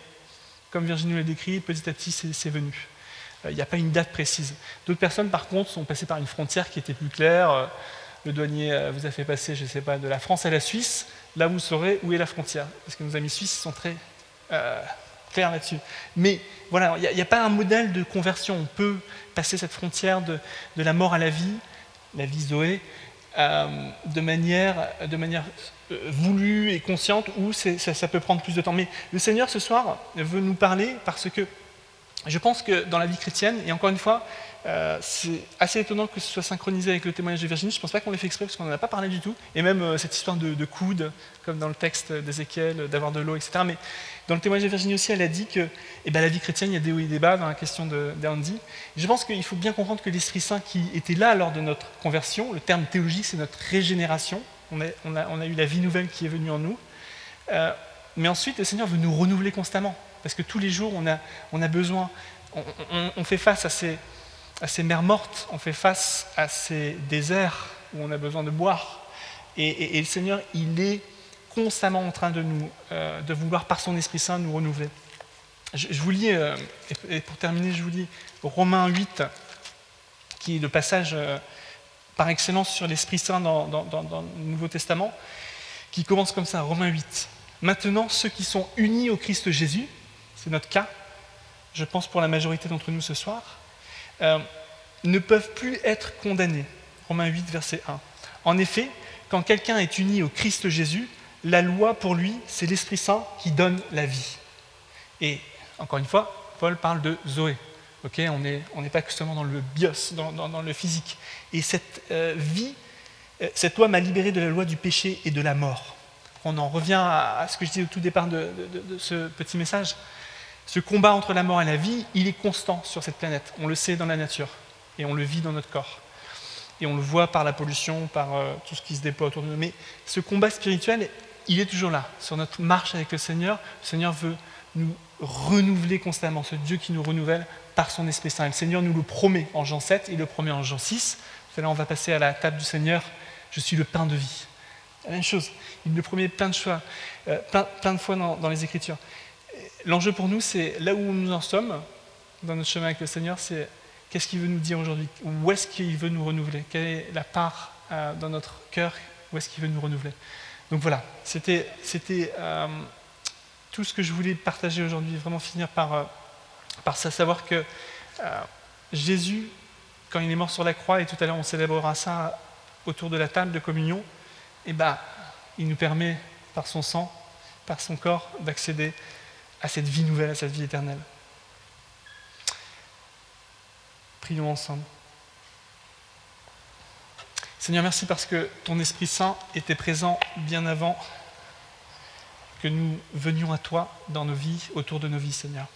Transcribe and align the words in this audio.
comme 0.71 0.85
Virginie 0.85 1.15
l'a 1.15 1.23
décrit, 1.23 1.59
petit 1.59 1.89
à 1.89 1.93
petit, 1.93 2.11
c'est 2.11 2.49
venu. 2.49 2.87
Euh, 3.45 3.51
il 3.51 3.55
n'y 3.55 3.61
a 3.61 3.65
pas 3.65 3.77
une 3.77 3.91
date 3.91 4.11
précise. 4.11 4.53
D'autres 4.85 4.99
personnes, 4.99 5.29
par 5.29 5.47
contre, 5.47 5.69
sont 5.69 5.83
passées 5.83 6.05
par 6.05 6.17
une 6.17 6.27
frontière 6.27 6.69
qui 6.69 6.79
était 6.79 6.93
plus 6.93 7.09
claire. 7.09 7.51
Euh, 7.51 7.65
le 8.25 8.33
douanier 8.33 8.89
vous 8.91 9.05
a 9.05 9.11
fait 9.11 9.23
passer, 9.23 9.55
je 9.55 9.63
ne 9.63 9.69
sais 9.69 9.81
pas, 9.81 9.99
de 9.99 10.07
la 10.07 10.17
France 10.17 10.47
à 10.47 10.49
la 10.49 10.59
Suisse. 10.59 11.05
Là, 11.37 11.45
vous 11.45 11.59
saurez 11.59 11.99
où 12.01 12.11
est 12.11 12.17
la 12.17 12.25
frontière. 12.25 12.65
Parce 12.83 12.95
que 12.95 13.03
nos 13.03 13.15
amis 13.15 13.29
suisses 13.29 13.53
sont 13.53 13.71
très 13.71 13.95
clairs 15.35 15.51
là-dessus. 15.51 15.77
Mais 16.15 16.39
voilà, 16.71 16.95
il 16.97 17.15
n'y 17.15 17.21
a, 17.21 17.25
pas 17.25 17.45
un 17.45 17.49
modèle 17.49 17.93
de 17.93 18.01
conversion. 18.01 18.55
On 18.55 18.65
peut 18.65 18.97
passer 19.35 19.57
cette 19.57 19.73
frontière 19.73 20.21
de, 20.21 20.39
la 20.77 20.93
mort 20.93 21.13
à 21.13 21.19
la 21.19 21.29
vie, 21.29 21.57
la 22.15 22.25
vie 22.25 22.41
Zoé, 22.41 22.73
euh, 22.75 23.14
de 23.37 24.21
manière, 24.21 24.87
de 25.09 25.17
manière 25.17 25.43
euh, 25.91 25.97
voulue 26.09 26.71
et 26.71 26.79
consciente 26.79 27.27
ou 27.37 27.53
ça, 27.53 27.77
ça, 27.77 28.07
peut 28.07 28.19
prendre 28.19 28.41
plus 28.41 28.55
de 28.55 28.61
temps. 28.61 28.73
Mais 28.73 28.87
le 29.13 29.19
Seigneur 29.19 29.49
ce 29.49 29.59
soir 29.59 29.97
veut 30.15 30.39
nous 30.39 30.53
parler 30.53 30.95
parce 31.05 31.29
que 31.29 31.45
je 32.25 32.37
pense 32.39 32.61
que 32.61 32.83
dans 32.83 32.97
la 32.97 33.05
vie 33.05 33.17
chrétienne, 33.17 33.57
et 33.65 33.71
encore 33.71 33.89
une 33.89 33.97
fois, 33.97 34.25
euh, 34.65 34.97
c'est 34.99 35.41
assez 35.59 35.79
étonnant 35.79 36.07
que 36.07 36.19
ce 36.19 36.27
soit 36.27 36.41
synchronisé 36.41 36.89
avec 36.89 37.05
le 37.05 37.13
témoignage 37.13 37.41
de 37.41 37.47
Virginie. 37.47 37.71
Je 37.71 37.77
ne 37.77 37.81
pense 37.81 37.91
pas 37.91 37.99
qu'on 37.99 38.09
l'ait 38.09 38.17
fait 38.17 38.25
exprès 38.25 38.45
parce 38.45 38.55
qu'on 38.55 38.63
n'en 38.63 38.71
a 38.71 38.79
pas 38.79 38.87
parlé 38.87 39.09
du 39.09 39.19
tout. 39.19 39.35
Et 39.53 39.61
même 39.61 39.81
euh, 39.83 39.97
cette 39.99 40.15
histoire 40.15 40.37
de, 40.37 40.55
de, 40.55 40.65
coude, 40.65 41.11
comme 41.43 41.59
dans 41.59 41.67
le 41.67 41.75
texte 41.75 42.11
d'Ézéchiel, 42.11 42.87
d'avoir 42.87 43.11
de 43.11 43.19
l'eau, 43.19 43.35
etc. 43.35 43.59
Mais 43.63 43.77
dans 44.27 44.33
le 44.33 44.41
témoignage 44.41 44.63
de 44.63 44.69
Virginie 44.69 44.95
aussi, 44.95 45.11
elle 45.11 45.21
a 45.21 45.27
dit 45.27 45.45
que 45.45 45.67
eh 46.05 46.11
ben, 46.11 46.21
la 46.21 46.29
vie 46.29 46.39
chrétienne, 46.39 46.71
il 46.71 46.73
y 46.73 46.77
a 46.77 46.79
des 46.79 46.91
hauts 46.91 46.99
et 46.99 47.03
des 47.03 47.19
bas 47.19 47.37
dans 47.37 47.47
la 47.47 47.53
question 47.53 47.85
d'Andy. 47.85 48.57
Je 48.97 49.05
pense 49.05 49.23
qu'il 49.23 49.43
faut 49.43 49.55
bien 49.55 49.71
comprendre 49.71 50.01
que 50.01 50.09
l'Esprit 50.09 50.41
Saint 50.41 50.59
qui 50.59 50.89
était 50.95 51.13
là 51.13 51.35
lors 51.35 51.51
de 51.51 51.61
notre 51.61 51.85
conversion, 52.01 52.51
le 52.51 52.59
terme 52.59 52.85
théologique, 52.85 53.25
c'est 53.25 53.37
notre 53.37 53.59
régénération. 53.69 54.41
On 54.71 54.81
a, 54.81 55.45
eu 55.45 55.53
la 55.53 55.65
vie 55.65 55.79
nouvelle 55.79 56.07
qui 56.07 56.25
est 56.25 56.29
venue 56.29 56.49
en 56.49 56.57
nous. 56.57 56.77
Euh, 57.51 57.71
mais 58.17 58.27
ensuite, 58.29 58.57
le 58.57 58.63
Seigneur 58.63 58.87
veut 58.87 58.97
nous 58.97 59.15
renouveler 59.15 59.51
constamment. 59.51 59.95
Parce 60.25 60.33
que 60.33 60.41
tous 60.41 60.57
les 60.57 60.71
jours, 60.71 60.91
on 60.95 61.05
a, 61.61 61.67
besoin, 61.67 62.09
on, 63.15 63.23
fait 63.23 63.37
face 63.37 63.63
à 63.63 64.67
ces 64.67 64.81
mers 64.81 65.03
mortes, 65.03 65.47
on 65.51 65.59
fait 65.59 65.71
face 65.71 66.25
à 66.35 66.47
ces 66.47 66.97
déserts 67.07 67.67
où 67.93 68.01
on 68.01 68.09
a 68.09 68.17
besoin 68.17 68.43
de 68.43 68.49
boire. 68.49 69.05
Et, 69.55 69.99
le 69.99 70.05
Seigneur, 70.05 70.41
il 70.55 70.79
est 70.81 71.01
constamment 71.53 72.07
en 72.07 72.09
train 72.09 72.31
de, 72.31 72.41
nous, 72.41 72.67
euh, 72.91 73.21
de 73.21 73.35
vouloir, 73.35 73.65
par 73.65 73.79
son 73.79 73.95
Esprit 73.97 74.17
Saint, 74.17 74.39
nous 74.39 74.51
renouveler. 74.51 74.89
Je, 75.75 76.01
vous 76.01 76.09
lis, 76.09 76.31
euh, 76.31 76.57
et 77.07 77.19
pour 77.19 77.37
terminer, 77.37 77.71
je 77.71 77.83
vous 77.83 77.91
lis 77.91 78.07
Romains 78.41 78.87
8, 78.87 79.21
qui 80.39 80.55
est 80.55 80.59
le 80.59 80.69
passage 80.69 81.11
euh, 81.13 81.37
par 82.15 82.29
excellence 82.29 82.69
sur 82.69 82.87
l'Esprit 82.87 83.19
Saint 83.19 83.41
dans, 83.41 83.67
le 83.67 84.43
Nouveau 84.43 84.69
Testament, 84.69 85.13
qui 85.91 86.03
commence 86.03 86.31
comme 86.31 86.45
ça, 86.45 86.63
Romains 86.63 86.87
8. 86.87 87.29
Maintenant, 87.61 88.09
ceux 88.09 88.29
qui 88.29 88.43
sont 88.43 88.67
unis 88.75 89.11
au 89.11 89.17
Christ 89.17 89.51
Jésus, 89.51 89.87
c'est 90.45 90.51
notre 90.51 90.69
cas, 90.69 90.87
je 91.73 91.83
pense 91.83 92.07
pour 92.07 92.21
la 92.21 92.27
majorité 92.27 92.69
d'entre 92.69 92.91
nous 92.91 93.01
ce 93.01 93.15
soir, 93.15 93.41
euh, 94.21 94.37
ne 95.03 95.17
peuvent 95.17 95.53
plus 95.55 95.79
être 95.83 96.15
condamnés. 96.19 96.65
Romains 97.07 97.25
8, 97.25 97.49
verset 97.49 97.81
1. 97.87 97.99
En 98.45 98.57
effet, 98.59 98.87
quand 99.29 99.41
quelqu'un 99.41 99.79
est 99.79 99.97
uni 99.97 100.21
au 100.21 100.29
Christ 100.29 100.69
Jésus, 100.69 101.09
la 101.43 101.63
loi 101.63 101.95
pour 101.95 102.13
lui, 102.13 102.33
c'est 102.47 102.67
l'Esprit 102.67 102.97
Saint 102.97 103.25
qui 103.39 103.51
donne 103.51 103.81
la 103.91 104.05
vie. 104.05 104.37
Et 105.19 105.39
encore 105.79 105.97
une 105.97 106.05
fois, 106.05 106.53
Paul 106.59 106.77
parle 106.77 107.01
de 107.01 107.17
Zoé. 107.27 107.57
on 108.03 108.39
n'est 108.39 108.89
pas 108.91 109.01
seulement 109.07 109.33
dans 109.33 109.43
le 109.43 109.61
bios, 109.73 110.13
dans, 110.13 110.61
le 110.61 110.73
physique. 110.73 111.17
Et 111.53 111.63
cette 111.63 112.03
euh, 112.11 112.35
vie, 112.37 112.75
euh, 113.41 113.49
cette 113.55 113.77
loi 113.77 113.87
m'a 113.87 113.99
libéré 113.99 114.31
de 114.31 114.41
la 114.41 114.49
loi 114.49 114.63
du 114.63 114.77
péché 114.77 115.19
et 115.25 115.31
de 115.31 115.41
la 115.41 115.55
mort. 115.55 115.95
On 116.45 116.55
en 116.59 116.69
revient 116.69 117.01
à, 117.01 117.47
ce 117.49 117.57
que 117.57 117.65
je 117.65 117.71
disais 117.71 117.83
au 117.83 117.89
tout 117.91 117.99
départ 117.99 118.27
de 118.27 118.47
ce 118.99 119.27
petit 119.29 119.57
message. 119.57 119.95
Ce 120.65 120.79
combat 120.79 121.13
entre 121.13 121.33
la 121.33 121.43
mort 121.43 121.61
et 121.61 121.65
la 121.65 121.75
vie, 121.75 122.05
il 122.13 122.27
est 122.27 122.33
constant 122.33 122.81
sur 122.83 123.03
cette 123.03 123.15
planète. 123.15 123.53
On 123.59 123.67
le 123.67 123.75
sait 123.75 123.95
dans 123.95 124.05
la 124.05 124.17
nature 124.17 124.49
et 124.97 125.05
on 125.05 125.13
le 125.13 125.23
vit 125.23 125.41
dans 125.41 125.51
notre 125.51 125.69
corps. 125.69 125.99
Et 126.81 126.85
on 126.85 126.95
le 126.95 127.01
voit 127.01 127.27
par 127.27 127.43
la 127.43 127.53
pollution, 127.53 128.07
par 128.07 128.35
euh, 128.35 128.53
tout 128.67 128.75
ce 128.75 128.81
qui 128.81 128.95
se 128.95 129.01
déploie 129.01 129.27
autour 129.27 129.43
de 129.43 129.47
nous. 129.47 129.57
Mais 129.57 129.71
ce 130.05 130.19
combat 130.19 130.49
spirituel, 130.49 131.09
il 131.47 131.59
est 131.59 131.65
toujours 131.65 131.91
là. 131.91 132.09
Sur 132.19 132.35
notre 132.35 132.61
marche 132.61 132.95
avec 132.95 133.11
le 133.11 133.17
Seigneur, 133.17 133.59
le 133.81 133.87
Seigneur 133.87 134.11
veut 134.11 134.35
nous 134.75 134.93
renouveler 135.21 135.99
constamment, 135.99 136.43
ce 136.43 136.55
Dieu 136.55 136.77
qui 136.77 136.91
nous 136.91 137.03
renouvelle 137.03 137.45
par 137.75 137.91
son 137.91 138.07
Esprit 138.07 138.29
Saint. 138.29 138.47
le 138.47 138.51
Seigneur 138.53 138.81
nous 138.81 138.93
le 138.93 139.03
promet 139.03 139.47
en 139.53 139.63
Jean 139.63 139.79
7, 139.79 140.07
il 140.11 140.17
le 140.17 140.25
promet 140.25 140.51
en 140.51 140.63
Jean 140.63 140.77
6. 140.77 141.17
Là, 141.57 141.69
on 141.69 141.73
va 141.73 141.85
passer 141.85 142.11
à 142.11 142.19
la 142.19 142.33
table 142.33 142.57
du 142.57 142.65
Seigneur. 142.65 143.01
Je 143.51 143.61
suis 143.61 143.77
le 143.77 143.85
pain 143.85 144.05
de 144.05 144.15
vie. 144.15 144.45
La 145.05 145.11
même 145.11 145.23
chose. 145.23 145.51
Il 145.85 145.95
le 145.95 146.01
promet 146.01 146.27
plein 146.27 146.49
de, 146.49 146.53
choix, 146.53 146.81
euh, 147.29 147.39
plein, 147.81 147.93
de 147.93 147.97
fois 147.97 148.17
dans 148.17 148.49
les 148.49 148.63
Écritures. 148.65 148.97
L'enjeu 149.85 150.11
pour 150.11 150.27
nous, 150.27 150.41
c'est 150.41 150.79
là 150.79 150.93
où 150.93 151.13
nous 151.13 151.31
en 151.31 151.41
sommes 151.41 151.81
dans 152.43 152.55
notre 152.55 152.69
chemin 152.69 152.85
avec 152.85 152.99
le 152.99 153.07
Seigneur, 153.07 153.39
c'est 153.39 153.69
qu'est-ce 154.09 154.27
qu'il 154.27 154.39
veut 154.39 154.47
nous 154.47 154.59
dire 154.59 154.79
aujourd'hui? 154.79 155.07
Où 155.23 155.51
est-ce 155.51 155.67
qu'il 155.67 155.95
veut 155.97 156.09
nous 156.09 156.23
renouveler? 156.23 156.63
Quelle 156.69 156.87
est 156.87 157.07
la 157.13 157.23
part 157.23 157.71
euh, 157.91 158.13
dans 158.13 158.29
notre 158.29 158.55
cœur 158.71 158.93
Où 159.31 159.37
est-ce 159.37 159.49
qu'il 159.49 159.61
veut 159.61 159.69
nous 159.69 159.81
renouveler? 159.81 160.11
Donc 160.71 160.81
voilà, 160.81 161.03
c'était 161.23 161.67
euh, 162.39 162.67
tout 163.71 163.83
ce 163.83 163.93
que 163.93 164.01
je 164.01 164.13
voulais 164.13 164.35
partager 164.35 164.83
aujourd'hui, 164.83 165.15
vraiment 165.17 165.39
finir 165.39 165.67
par, 165.67 165.93
euh, 165.93 166.03
par 166.83 166.97
savoir 166.97 167.45
que 167.45 167.63
Jésus, 168.93 169.49
quand 170.09 170.21
il 170.21 170.31
est 170.31 170.35
mort 170.35 170.49
sur 170.49 170.63
la 170.63 170.73
croix, 170.73 171.01
et 171.01 171.05
tout 171.05 171.17
à 171.19 171.25
l'heure 171.25 171.35
on 171.35 171.43
célébrera 171.43 171.93
ça 171.93 172.39
autour 172.85 173.09
de 173.09 173.17
la 173.17 173.27
table 173.27 173.51
de 173.51 173.59
communion, 173.59 174.01
eh 174.65 174.73
ben, 174.73 174.97
il 175.57 175.67
nous 175.67 175.75
permet 175.75 176.17
par 176.53 176.65
son 176.67 176.81
sang, 176.81 177.11
par 177.65 177.81
son 177.81 177.95
corps, 177.97 178.29
d'accéder 178.39 178.93
cette 179.67 179.87
vie 179.87 180.03
nouvelle, 180.03 180.29
à 180.29 180.35
cette 180.35 180.51
vie 180.51 180.63
éternelle. 180.63 180.99
Prions 184.21 184.51
ensemble. 184.51 184.83
Seigneur, 187.59 187.83
merci 187.83 188.05
parce 188.05 188.25
que 188.25 188.49
ton 188.63 188.79
Esprit 188.79 189.07
Saint 189.07 189.35
était 189.55 189.75
présent 189.75 190.19
bien 190.37 190.65
avant 190.65 190.97
que 192.61 192.67
nous 192.67 192.99
venions 193.13 193.53
à 193.53 193.57
toi 193.57 193.91
dans 194.09 194.25
nos 194.25 194.35
vies, 194.35 194.69
autour 194.75 194.99
de 194.99 195.07
nos 195.07 195.17
vies, 195.17 195.33
Seigneur. 195.33 195.67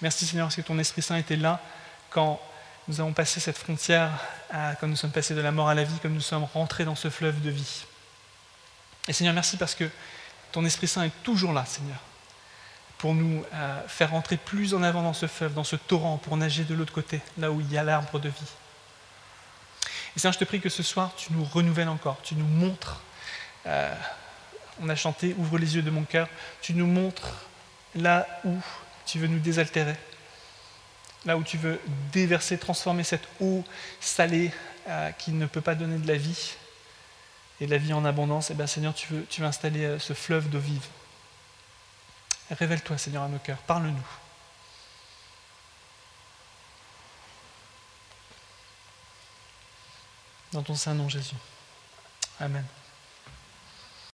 Merci 0.00 0.26
Seigneur 0.26 0.46
parce 0.46 0.56
que 0.56 0.62
ton 0.62 0.78
Esprit 0.78 1.02
Saint 1.02 1.16
était 1.16 1.36
là 1.36 1.60
quand 2.10 2.40
nous 2.88 3.00
avons 3.00 3.12
passé 3.12 3.40
cette 3.40 3.58
frontière, 3.58 4.10
quand 4.80 4.86
nous 4.86 4.96
sommes 4.96 5.12
passés 5.12 5.34
de 5.34 5.40
la 5.40 5.52
mort 5.52 5.68
à 5.68 5.74
la 5.74 5.84
vie, 5.84 5.98
comme 6.00 6.14
nous 6.14 6.20
sommes 6.20 6.44
rentrés 6.44 6.84
dans 6.84 6.96
ce 6.96 7.10
fleuve 7.10 7.40
de 7.40 7.50
vie. 7.50 7.84
Et 9.08 9.12
Seigneur, 9.12 9.34
merci 9.34 9.56
parce 9.56 9.74
que 9.74 9.88
ton 10.52 10.64
Esprit 10.64 10.88
Saint 10.88 11.04
est 11.04 11.22
toujours 11.22 11.52
là, 11.52 11.64
Seigneur 11.64 11.98
pour 13.02 13.14
nous 13.14 13.44
euh, 13.52 13.80
faire 13.88 14.14
entrer 14.14 14.36
plus 14.36 14.74
en 14.74 14.82
avant 14.84 15.02
dans 15.02 15.12
ce 15.12 15.26
fleuve, 15.26 15.54
dans 15.54 15.64
ce 15.64 15.74
torrent, 15.74 16.18
pour 16.18 16.36
nager 16.36 16.62
de 16.62 16.72
l'autre 16.72 16.92
côté, 16.92 17.20
là 17.36 17.50
où 17.50 17.60
il 17.60 17.72
y 17.72 17.76
a 17.76 17.82
l'arbre 17.82 18.20
de 18.20 18.28
vie. 18.28 18.52
Et 20.14 20.20
Seigneur, 20.20 20.34
je 20.34 20.38
te 20.38 20.44
prie 20.44 20.60
que 20.60 20.68
ce 20.68 20.84
soir, 20.84 21.12
tu 21.16 21.32
nous 21.32 21.42
renouvelles 21.42 21.88
encore, 21.88 22.18
tu 22.22 22.36
nous 22.36 22.46
montres, 22.46 23.02
euh, 23.66 23.92
on 24.80 24.88
a 24.88 24.94
chanté 24.94 25.34
Ouvre 25.36 25.58
les 25.58 25.74
yeux 25.74 25.82
de 25.82 25.90
mon 25.90 26.04
cœur, 26.04 26.28
tu 26.60 26.74
nous 26.74 26.86
montres 26.86 27.34
là 27.96 28.24
où 28.44 28.56
tu 29.04 29.18
veux 29.18 29.26
nous 29.26 29.40
désaltérer, 29.40 29.96
là 31.24 31.36
où 31.36 31.42
tu 31.42 31.56
veux 31.56 31.80
déverser, 32.12 32.56
transformer 32.56 33.02
cette 33.02 33.26
eau 33.40 33.64
salée 34.00 34.52
euh, 34.86 35.10
qui 35.10 35.32
ne 35.32 35.46
peut 35.46 35.60
pas 35.60 35.74
donner 35.74 35.98
de 35.98 36.06
la 36.06 36.16
vie 36.16 36.54
et 37.60 37.66
de 37.66 37.70
la 37.72 37.78
vie 37.78 37.94
en 37.94 38.04
abondance. 38.04 38.50
Et 38.50 38.52
eh 38.52 38.56
bien 38.56 38.68
Seigneur, 38.68 38.94
tu 38.94 39.12
veux, 39.12 39.26
tu 39.28 39.40
veux 39.40 39.48
installer 39.48 39.98
ce 39.98 40.12
fleuve 40.12 40.48
d'eau 40.50 40.60
vive. 40.60 40.86
Révèle-toi, 42.52 42.98
Seigneur, 42.98 43.22
à 43.22 43.28
nos 43.28 43.38
cœurs. 43.38 43.58
Parle-nous. 43.58 44.06
Dans 50.52 50.62
ton 50.62 50.74
Saint-Nom, 50.74 51.08
Jésus. 51.08 51.34
Amen. 52.38 52.64